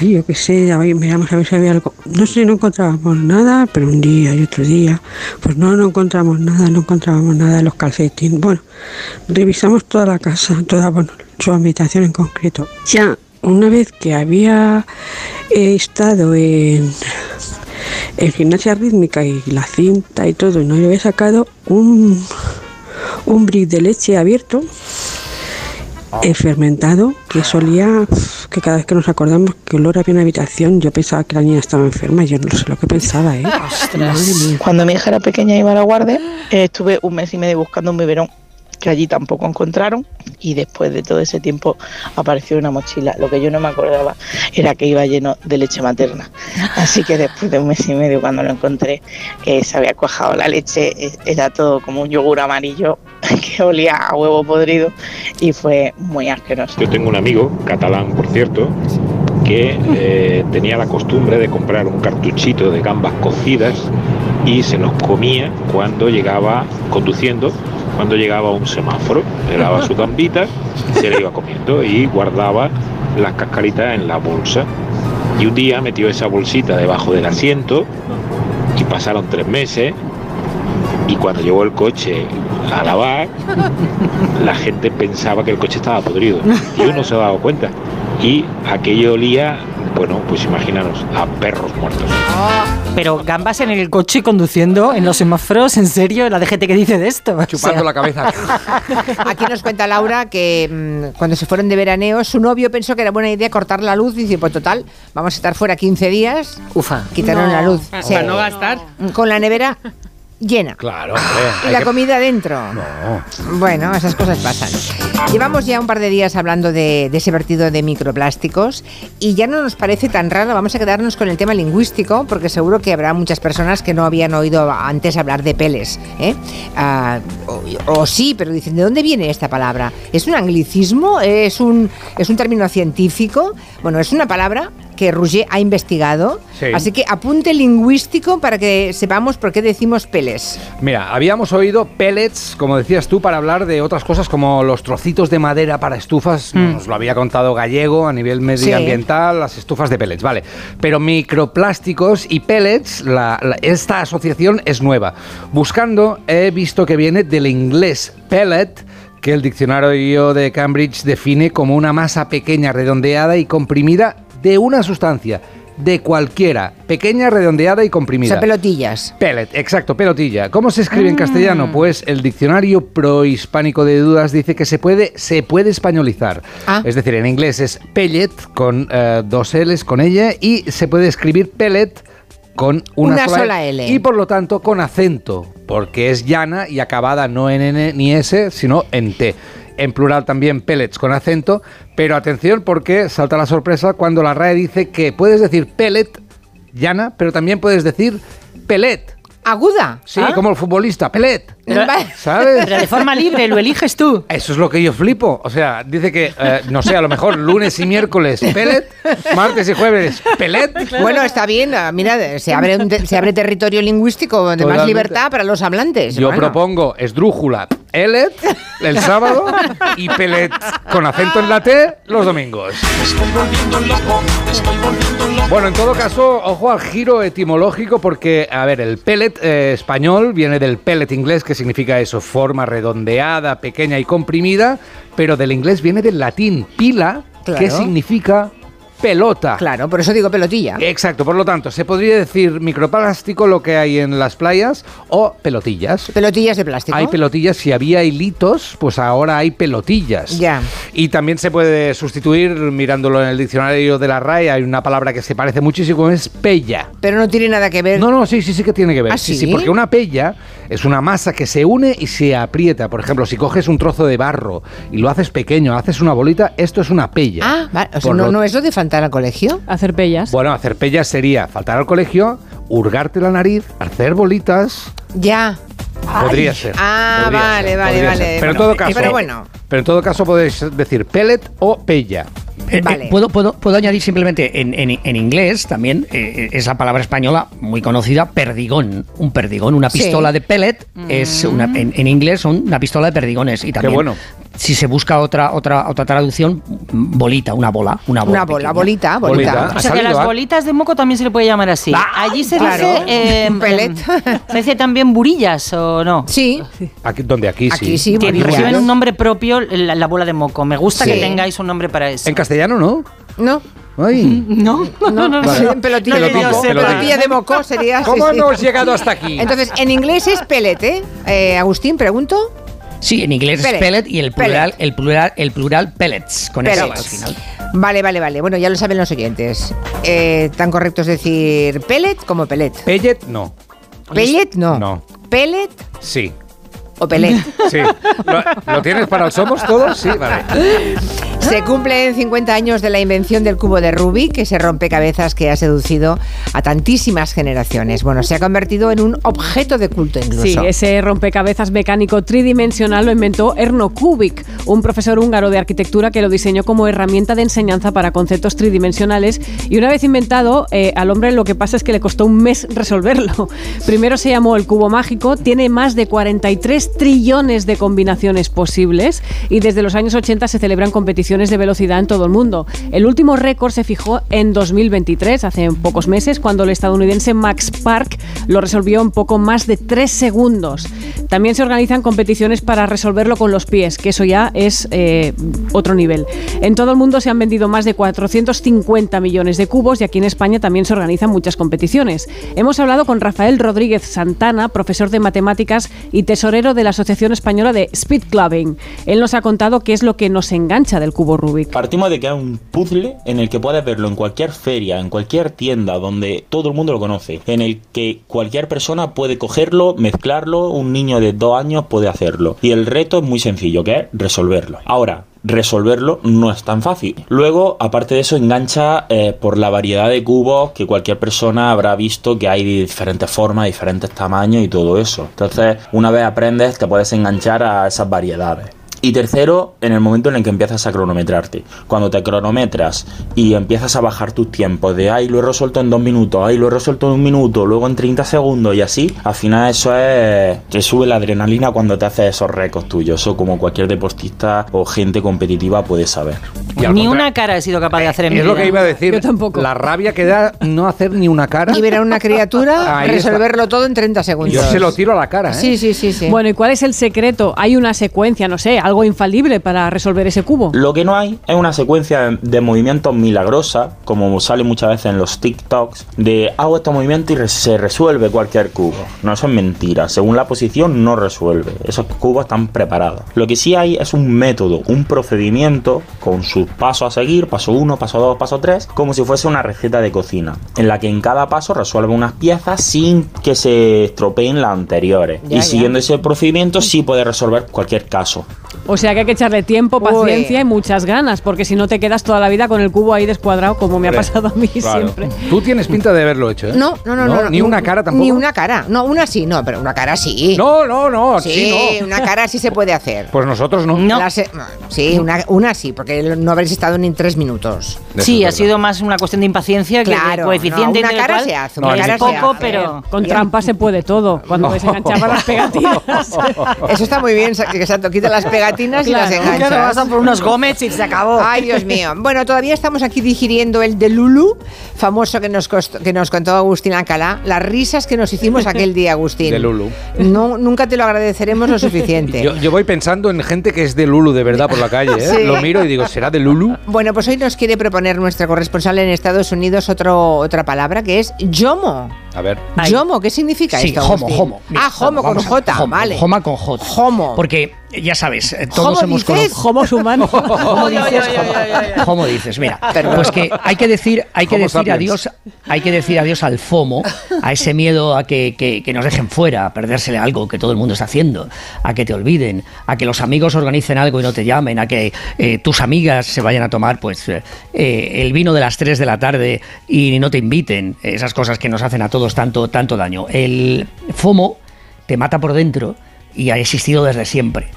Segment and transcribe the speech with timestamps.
[0.00, 1.92] Y yo qué sé, a ver, miramos a ver si había algo.
[2.06, 5.00] No sé, no encontrábamos nada, pero un día y otro día,
[5.40, 8.40] pues no, no encontramos nada, no encontrábamos nada en los calcetines.
[8.40, 8.60] Bueno,
[9.28, 12.66] revisamos toda la casa, toda, bueno, su habitación en concreto.
[12.86, 14.86] Ya una vez que había
[15.50, 16.90] eh, estado en,
[18.16, 22.22] en gimnasia rítmica y la cinta y todo, y no le había sacado un,
[23.26, 24.62] un brick de leche abierto,
[26.22, 28.06] eh, fermentado, que solía,
[28.50, 31.36] que cada vez que nos acordamos que olor había en la habitación, yo pensaba que
[31.36, 33.42] la niña estaba enferma, yo no sé lo que pensaba, ¿eh?
[33.42, 34.58] Madre mía.
[34.58, 36.20] Cuando mi hija era pequeña y iba a la guardia,
[36.50, 38.28] eh, estuve un mes y medio buscando un biberón
[38.80, 40.06] que allí tampoco encontraron
[40.40, 41.76] y después de todo ese tiempo
[42.16, 43.14] apareció una mochila.
[43.18, 44.16] Lo que yo no me acordaba
[44.54, 46.30] era que iba lleno de leche materna.
[46.76, 49.02] Así que después de un mes y medio cuando lo encontré
[49.62, 52.98] se había cuajado la leche, eh, era todo como un yogur amarillo
[53.56, 54.92] que olía a huevo podrido
[55.40, 56.80] y fue muy asqueroso.
[56.80, 58.68] Yo tengo un amigo, catalán por cierto,
[59.44, 63.74] que eh, tenía la costumbre de comprar un cartuchito de gambas cocidas
[64.46, 67.52] y se los comía cuando llegaba conduciendo,
[67.96, 69.22] cuando llegaba a un semáforo.
[69.48, 70.46] Le daba su gambita,
[70.94, 72.70] se la iba comiendo y guardaba
[73.20, 74.64] las cascaritas en la bolsa.
[75.38, 77.86] Y un día metió esa bolsita debajo del asiento
[78.78, 79.94] y pasaron tres meses
[81.10, 82.24] y cuando llegó el coche
[82.72, 83.28] a lavar,
[84.44, 86.38] la gente pensaba que el coche estaba podrido.
[86.78, 87.68] Y uno se ha dado cuenta.
[88.22, 89.58] Y aquello olía,
[89.96, 92.04] bueno, pues imaginaros, a perros muertos.
[92.94, 96.28] Pero gambas en el coche conduciendo en los semáforos, ¿en serio?
[96.28, 97.38] ¿La DGT que dice de esto?
[97.46, 98.32] Chupando la cabeza.
[99.26, 100.68] Aquí nos cuenta Laura que
[101.12, 103.96] mm, cuando se fueron de veraneo, su novio pensó que era buena idea cortar la
[103.96, 106.60] luz y dice, pues total, vamos a estar fuera 15 días.
[106.74, 107.04] Ufa.
[107.14, 107.52] Quitaron No.
[107.52, 107.80] la luz.
[107.90, 108.14] Para Sí.
[108.24, 108.78] no gastar.
[109.12, 109.78] Con la nevera
[110.40, 110.74] llena.
[110.74, 111.68] Claro, hombre.
[111.68, 112.72] Y la que- comida dentro.
[112.72, 112.82] No.
[113.58, 114.68] Bueno, esas cosas pasan.
[115.32, 118.82] Llevamos ya un par de días hablando de, de ese vertido de microplásticos
[119.20, 120.54] y ya no nos parece tan raro.
[120.54, 124.04] Vamos a quedarnos con el tema lingüístico porque seguro que habrá muchas personas que no
[124.04, 126.00] habían oído antes hablar de peles.
[126.18, 126.34] ¿eh?
[126.76, 129.92] Ah, o, o sí, pero dicen, ¿de dónde viene esta palabra?
[130.12, 131.20] ¿Es un anglicismo?
[131.20, 133.54] ¿Es un, ¿Es un término científico?
[133.82, 136.40] Bueno, es una palabra que Rouget ha investigado.
[136.58, 136.66] Sí.
[136.74, 140.60] Así que apunte lingüístico para que sepamos por qué decimos peles.
[140.82, 145.30] Mira, habíamos oído pellets, como decías tú, para hablar de otras cosas como los trocitos
[145.30, 146.54] de madera para estufas.
[146.54, 146.72] Mm.
[146.74, 150.42] Nos lo había contado Gallego a nivel medioambiental, las estufas de pellets, vale.
[150.82, 155.14] Pero microplásticos y pellets, la- la- esta asociación es nueva.
[155.52, 158.84] Buscando, he visto que viene del inglés pellet
[159.22, 164.82] que el diccionario de Cambridge define como una masa pequeña, redondeada y comprimida de una
[164.82, 165.40] sustancia,
[165.76, 168.34] de cualquiera, pequeña, redondeada y O comprimida.
[168.34, 169.14] sea, pelotillas.
[169.18, 170.50] Pellet, exacto, pelotilla.
[170.50, 171.18] ¿Cómo se escribe en Ah.
[171.18, 171.70] castellano?
[171.72, 176.42] Pues el diccionario prohispánico de dudas dice que se puede, se puede españolizar.
[176.66, 176.82] Ah.
[176.84, 181.08] Es decir, en inglés es pellet con eh, dos L's con ella y se puede
[181.08, 181.92] escribir pellet
[182.56, 183.88] con una, Una sola L.
[183.88, 188.12] Y por lo tanto con acento, porque es llana y acabada no en N ni
[188.12, 189.34] S, sino en T.
[189.76, 191.62] En plural también pellets con acento,
[191.96, 196.08] pero atención porque salta la sorpresa cuando la RAE dice que puedes decir pellet,
[196.72, 198.20] llana, pero también puedes decir
[198.66, 199.16] pelet.
[199.42, 200.00] Aguda.
[200.04, 200.32] Sí, Ah.
[200.34, 201.54] como el futbolista, pelet.
[201.74, 202.64] Pero- ¿Sabes?
[202.64, 204.24] Pero de forma libre, lo eliges tú.
[204.28, 205.40] Eso es lo que yo flipo.
[205.44, 208.88] O sea, dice que, eh, no sé, a lo mejor lunes y miércoles pellet,
[209.34, 210.72] martes y jueves pelet.
[211.00, 211.74] Bueno, está bien.
[211.74, 215.62] ah, Mira, se abre, un te- se abre territorio lingüístico de más libertad para los
[215.62, 216.14] hablantes.
[216.14, 216.40] Yo Bueno.
[216.40, 218.32] propongo esdrújula, elet,
[218.80, 219.46] el sábado
[219.96, 220.52] y pelet
[220.92, 222.74] con acento en la T los domingos.
[225.48, 230.32] Bueno, en todo caso, ojo al giro etimológico porque, a ver, el pellet eh, español
[230.32, 234.78] viene del pellet inglés, que significa eso, forma redondeada, pequeña y comprimida,
[235.14, 237.22] pero del inglés viene del latín pila,
[237.58, 238.50] que significa
[239.00, 239.56] pelota.
[239.56, 240.76] Claro, por eso digo pelotilla.
[240.80, 245.34] Exacto, por lo tanto, se podría decir microplástico lo que hay en las playas o
[245.42, 246.10] pelotillas.
[246.12, 246.96] Pelotillas de plástico.
[246.96, 250.38] Hay pelotillas, si había hilitos, pues ahora hay pelotillas.
[250.38, 250.62] Ya.
[250.92, 255.12] Y también se puede sustituir, mirándolo en el diccionario de la RAE, hay una palabra
[255.12, 256.88] que se parece muchísimo, es pella.
[257.00, 258.00] Pero no tiene nada que ver.
[258.00, 259.12] No, no, sí, sí, sí que tiene que ver.
[259.12, 259.46] ¿Ah, sí, sí?
[259.46, 260.34] porque una pella
[260.68, 262.88] es una masa que se une y se aprieta.
[262.88, 266.54] Por ejemplo, si coges un trozo de barro y lo haces pequeño, haces una bolita,
[266.56, 267.42] esto es una pella.
[267.44, 267.90] Ah, vale.
[267.94, 269.60] O sea, no, lo- no es lo de faltar al colegio.
[269.68, 270.32] Hacer pellas.
[270.32, 274.92] Bueno, hacer pellas sería faltar al colegio, hurgarte la nariz, hacer bolitas.
[275.14, 275.56] Ya.
[276.22, 276.56] Podría Ay.
[276.56, 276.74] ser.
[276.76, 278.16] Ah, podría vale, ser, vale, vale.
[278.18, 278.40] ser.
[278.40, 278.92] Pero en Bueno, todo eh, caso.
[278.94, 279.46] pero bueno.
[279.68, 282.26] Pero en todo caso podéis decir pellet o pella.
[282.68, 283.06] Eh, eh, Vale.
[283.10, 287.80] puedo, puedo, puedo añadir simplemente en, en- en inglés también eh, esa palabra española muy
[287.80, 289.06] conocida, perdigón.
[289.18, 289.98] Un perdigón, una Sí.
[290.00, 293.62] pistola de pellet es una, en, en inglés son una pistola de perdigones.
[293.64, 294.16] Y también, bueno.
[294.56, 297.98] Si se busca otra, otra, otra traducción, bolita, una bola.
[298.06, 298.30] Una bola.
[298.32, 298.72] Una bola, pequeña.
[298.72, 299.52] bolita, bolita.
[299.54, 299.76] Bolita.
[299.76, 301.92] O sea que las bolitas de moco también se le puede llamar así.
[302.16, 302.84] Allí se claro.
[302.84, 303.04] dice.
[303.06, 303.94] eh, Un pellet.
[304.50, 306.24] ¿Se dice también burillas o no?
[306.28, 306.62] Sí,
[307.04, 308.60] Aquí, donde aquí, aquí sí, Tiene- bolillas.
[308.60, 310.64] Reciben un nombre propio la, la bola de moco.
[310.64, 311.12] Me gusta Sí.
[311.12, 312.28] que tengáis un nombre para eso.
[312.28, 313.04] En castellano, ¿no?
[313.38, 313.62] No,
[313.98, 314.44] Ay.
[314.48, 315.80] No, no, no, no.
[315.80, 316.48] pelotilla, No de moco.
[316.64, 318.02] ese, pelotilla de moco sería.
[318.02, 318.38] ¿Cómo sí, sí.
[318.38, 319.38] hemos llegado hasta aquí?
[319.40, 321.02] Entonces, en inglés es pellet, ¿eh?
[321.26, 322.36] Eh, Agustín, pregunto.
[323.00, 323.74] Sí, en inglés Pellet.
[323.74, 324.84] es pellet y el plural, Pellet.
[324.84, 327.08] el plural, el plural pellets, con ese al Pellets.
[327.08, 327.36] final.
[327.72, 328.40] Vale, vale, vale.
[328.40, 329.74] Bueno, ya lo saben los oyentes.
[330.04, 332.72] Eh, tan correcto es decir pellet como pellet.
[332.84, 333.54] Pellet, no.
[334.12, 334.78] Pellet, no.
[334.78, 335.02] No.
[335.28, 336.32] Pellet Sí.
[337.00, 337.36] O pellet.
[337.70, 337.78] Sí.
[337.78, 339.98] ¿Lo, lo tienes para el Somos todos?
[339.98, 340.44] Sí, vale.
[341.40, 345.56] Se cumplen 50 años de la invención del cubo de Rubik, ese rompecabezas que ha
[345.56, 346.18] seducido
[346.52, 348.04] a tantísimas generaciones.
[348.04, 350.42] Bueno, se ha convertido en un objeto de culto incluso.
[350.44, 356.22] Sí, ese rompecabezas mecánico tridimensional lo inventó Erno Kubik, un profesor húngaro de arquitectura que
[356.22, 359.40] lo diseñó como herramienta de enseñanza para conceptos tridimensionales.
[359.68, 362.36] Y una vez inventado, eh, al hombre lo que pasa es que le costó un
[362.36, 363.48] mes resolverlo.
[363.86, 369.60] Primero se llamó el cubo mágico, tiene más de 43 trillones de combinaciones posibles y
[369.60, 372.66] desde los años 80 se celebran competiciones de velocidad en todo el mundo.
[372.92, 378.18] El último récord se fijó en 2023, hace pocos meses, cuando el estadounidense Max Park
[378.46, 380.86] lo resolvió en poco más de 3 segundos.
[381.28, 385.32] También se organizan competiciones para resolverlo con los pies, que eso ya es eh,
[385.72, 386.26] otro nivel.
[386.60, 390.18] En todo el mundo se han vendido más de 450 millones de cubos y aquí
[390.18, 392.28] en España también se organizan muchas competiciones.
[392.56, 397.72] Hemos hablado con Rafael Rodríguez Santana, profesor de matemáticas y tesorero de la Asociación Española
[397.72, 398.76] de Speed Clubbing.
[399.06, 401.70] Él nos ha contado qué es lo que nos engancha del cubo Rubik.
[401.70, 405.10] Partimos de que es un puzzle en el que puedes verlo en cualquier feria, en
[405.10, 409.94] cualquier tienda donde todo el mundo lo conoce, en el que cualquier persona puede cogerlo,
[409.96, 412.56] mezclarlo, un niño de dos años puede hacerlo.
[412.62, 414.78] Y el reto es muy sencillo, que es resolverlo.
[414.84, 417.24] Ahora, resolverlo no es tan fácil.
[417.28, 421.96] Luego, aparte de eso, engancha eh, por la variedad de cubos que cualquier persona habrá
[421.96, 425.26] visto que hay de diferentes formas, diferentes tamaños y todo eso.
[425.30, 428.79] Entonces, una vez aprendes, te puedes enganchar a esas variedades.
[429.02, 431.64] Y tercero, en el momento en el que empiezas a cronometrarte.
[431.86, 435.88] Cuando te cronometras y empiezas a bajar tus tiempos de, ay, lo he resuelto en
[435.88, 439.14] dos minutos, ay, lo he resuelto en un minuto, luego en 30 segundos y así,
[439.24, 443.20] al final eso es, te sube la adrenalina cuando te haces esos récords tuyos.
[443.20, 446.36] Eso como cualquier deportista o gente competitiva puede saber.
[446.92, 448.84] Ni una cara he sido capaz de hacer en mi Es lo que iba a
[448.84, 449.14] decir.
[449.14, 449.60] Yo tampoco.
[449.60, 451.76] La rabia que da no hacer ni una cara.
[451.76, 453.30] Y ver a una criatura Ahí está.
[453.30, 454.54] resolverlo todo en 30 segundos.
[454.54, 455.54] Yo se lo tiro a la cara, ¿eh?
[455.54, 456.28] Sí, sí, sí, sí.
[456.28, 457.54] Bueno, ¿y cuál es el secreto?
[457.56, 460.70] ¿Hay una secuencia, no sé, algo infalible para resolver ese cubo?
[460.74, 465.18] Lo que no hay es una secuencia de movimientos milagrosa, como sale muchas veces en
[465.18, 468.96] los TikToks, de hago este movimiento y se resuelve cualquier cubo.
[469.22, 470.08] No, eso es mentira.
[470.08, 471.72] Según la posición, no resuelve.
[471.84, 473.22] Esos cubos están preparados.
[473.34, 477.72] Lo que sí hay es un método, un procedimiento con sus pasos a seguir, paso
[477.72, 481.08] 1, paso 2, paso 3, como si fuese una receta de cocina, en la que
[481.08, 485.40] en cada paso resuelve unas piezas sin que se estropeen las anteriores.
[485.44, 485.62] Ya, y ya.
[485.62, 488.44] siguiendo ese procedimiento sí puede resolver cualquier caso.
[488.86, 492.00] O sea que hay que echarle tiempo, paciencia y muchas ganas, porque si no te
[492.00, 494.66] quedas toda la vida con el cubo ahí descuadrado, como me ha pasado a mí
[494.68, 495.00] Claro.
[495.02, 495.28] siempre.
[495.48, 496.72] Tú tienes pinta de haberlo hecho, ¿eh?
[496.74, 498.24] No, no, no, no, Ni una cara tampoco.
[498.24, 498.84] Ni una cara.
[498.88, 500.56] No, una sí, no, pero una cara sí.
[500.58, 502.06] No, no, no, Sí, sí, no.
[502.06, 503.28] una cara sí se puede hacer.
[503.30, 503.96] Pues nosotros no.
[504.18, 504.50] La se-
[504.88, 507.98] sí, una, una sí, porque no habréis estado ni tres minutos.
[508.18, 511.38] Sí, ha sido más una cuestión de impaciencia que de Claro, coeficiente no, una cara
[511.38, 512.60] intelectual, se hace, una es cara se poco, hace.
[512.60, 515.98] pero Con trampa se puede todo, cuando ves enganchaba las pegatinas.
[516.88, 519.68] Eso está muy bien, que Santo quita las pegatinas y las Claro, enganchas.
[519.68, 521.40] claro, vas a por unos gómez y se acabó.
[521.42, 522.12] Ay, Dios mío.
[522.16, 524.56] Bueno, todavía estamos aquí digiriendo el de Lulu,
[524.96, 527.40] famoso que nos, costó- que nos contó Agustín Alcalá.
[527.44, 529.50] Las risas que nos hicimos aquel día, Agustín.
[529.52, 529.90] De Lulu.
[530.18, 532.42] No, nunca te lo agradeceremos lo suficiente.
[532.42, 535.12] Yo, yo voy pensando en gente que es de Lulu de verdad por la calle,
[535.18, 535.30] ¿eh?
[535.36, 535.44] Sí.
[535.44, 536.76] Lo miro y digo, ¿será de Lulu?
[536.86, 541.18] Bueno, pues hoy nos quiere proponer nuestra corresponsal en Estados Unidos otro, otra palabra que
[541.20, 542.08] es yomo.
[542.34, 542.58] A ver.
[542.88, 544.06] Yomo, ¿qué significa Sí, esto?
[544.08, 544.60] homo, homo.
[544.68, 546.16] Mira, ah, homo con J, homo, vale.
[546.20, 546.84] Homa con J.
[546.96, 547.34] Homo.
[547.34, 549.52] Porque ya sabes, eh, todos ¿Homo hemos dices?
[549.52, 549.68] conocido.
[549.68, 550.30] Homos humanos.
[550.64, 551.24] ¿Cómo dices?
[552.04, 552.58] ¿Cómo dices?
[552.58, 553.16] Mira, Perdón.
[553.16, 554.96] pues que hay que decir, hay que Homo decir sapiens.
[554.96, 555.28] adiós,
[555.66, 557.02] hay que decir adiós al FOMO,
[557.42, 560.70] a ese miedo a que, que- que nos dejen fuera, a perdérsele algo que todo
[560.70, 561.48] el mundo está haciendo,
[561.82, 564.86] a que te olviden, a que los amigos organicen algo y no te llamen, a
[564.86, 568.98] que eh, tus amigas se vayan a tomar pues eh, el vino de las 3
[568.98, 572.68] de la tarde y no te inviten, esas cosas que nos hacen a todos tanto,
[572.68, 573.26] tanto daño.
[573.28, 574.58] El FOMO
[575.06, 575.96] te mata por dentro
[576.34, 577.68] y ha existido desde siempre.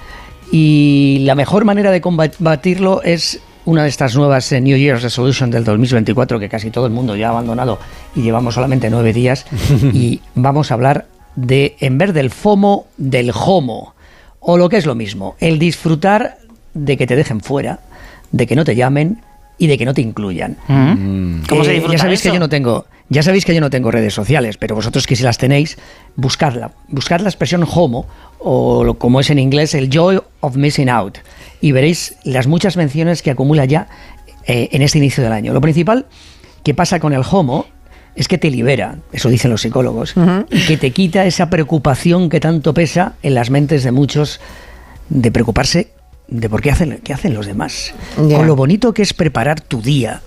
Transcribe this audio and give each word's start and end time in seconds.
Y 0.52 1.20
la 1.22 1.36
mejor 1.36 1.66
manera 1.66 1.92
de 1.92 2.02
combatirlo 2.02 3.02
es 3.04 3.40
una 3.66 3.84
de 3.84 3.90
estas 3.90 4.16
nuevas 4.16 4.52
eh, 4.52 4.60
New 4.62 4.78
Year's 4.78 5.02
Resolution 5.02 5.50
del 5.50 5.64
2024 5.64 6.40
que 6.40 6.50
casi 6.50 6.70
todo 6.70 6.86
el 6.86 6.92
mundo 6.92 7.16
ya 7.16 7.28
ha 7.28 7.30
abandonado 7.32 7.80
y 8.16 8.22
llevamos 8.22 8.54
solamente 8.56 8.90
nueve 8.90 9.14
días 9.14 9.46
y 9.94 10.20
vamos 10.36 10.70
a 10.70 10.74
hablar 10.76 11.06
de, 11.36 11.76
en 11.80 11.98
vez 11.98 12.14
del 12.14 12.30
FOMO, 12.30 12.86
del 12.98 13.32
HOMO, 13.34 13.96
o 14.42 14.58
lo 14.58 14.70
que 14.70 14.78
es 14.78 14.86
lo 14.86 14.94
mismo, 14.96 15.36
el 15.40 15.58
disfrutar 15.58 16.38
de 16.74 16.98
que 16.98 17.08
te 17.08 17.16
dejen 17.16 17.40
fuera, 17.42 17.80
de 18.32 18.46
que 18.46 18.56
no 18.56 18.66
te 18.66 18.76
llamen 18.76 19.22
y 19.58 19.68
de 19.68 19.78
que 19.78 19.86
no 19.86 19.94
te 19.94 20.02
incluyan. 20.02 20.58
Mm. 20.68 21.44
¿Cómo 21.48 21.64
se 21.64 21.72
Eh, 21.72 21.74
disfruta 21.76 21.94
ya 21.98 22.02
sabéis 22.02 22.20
eso? 22.20 22.30
que 22.30 22.34
yo 22.36 22.40
no 22.40 22.50
tengo, 22.50 22.86
ya 23.14 23.24
sabéis 23.24 23.46
que 23.46 23.54
yo 23.54 23.62
no 23.62 23.70
tengo 23.70 23.92
redes 23.92 24.14
sociales, 24.14 24.58
pero 24.58 24.76
vosotros 24.76 25.08
que 25.08 25.16
si 25.16 25.24
las 25.24 25.38
tenéis, 25.38 25.78
buscadla, 26.16 26.72
buscad 26.88 27.22
la 27.22 27.30
expresión 27.30 27.66
homo 27.72 28.08
o 28.40 28.96
como 28.96 29.20
es 29.20 29.30
en 29.30 29.40
inglés 29.40 29.74
el 29.76 29.90
joy 29.90 30.20
of 30.42 30.56
missing 30.56 30.90
out 30.90 31.20
y 31.62 31.72
veréis 31.72 32.16
las 32.24 32.48
muchas 32.48 32.76
menciones 32.76 33.22
que 33.22 33.32
acumula 33.32 33.66
ya 33.66 33.88
eh, 34.46 34.70
en 34.72 34.82
este 34.82 34.98
inicio 34.98 35.24
del 35.24 35.32
año. 35.32 35.54
Lo 35.54 35.62
principal 35.62 36.08
que 36.64 36.74
pasa 36.74 37.00
con 37.00 37.14
el 37.14 37.22
homo 37.32 37.68
es 38.16 38.28
que 38.28 38.38
te 38.38 38.50
libera, 38.50 38.98
eso 39.12 39.30
dicen 39.30 39.50
los 39.52 39.62
psicólogos, 39.62 40.16
y 40.52 40.66
que 40.66 40.78
te 40.78 40.92
quita 40.92 41.26
esa 41.26 41.50
preocupación 41.50 42.30
que 42.30 42.40
tanto 42.40 42.74
pesa 42.74 43.14
en 43.24 43.34
las 43.34 43.50
mentes 43.50 43.84
de 43.84 43.92
muchos 43.92 44.40
de 45.10 45.32
preocuparse 45.32 45.90
de 46.28 46.50
por 46.50 46.62
qué 46.62 46.72
hacen, 46.72 47.00
qué 47.04 47.14
hacen 47.14 47.34
los 47.34 47.46
demás. 47.46 47.94
Con 48.16 48.48
lo 48.48 48.56
bonito 48.56 48.94
que 48.94 49.02
es 49.02 49.14
preparar 49.14 49.62
tu 49.62 49.82
día 49.82 50.22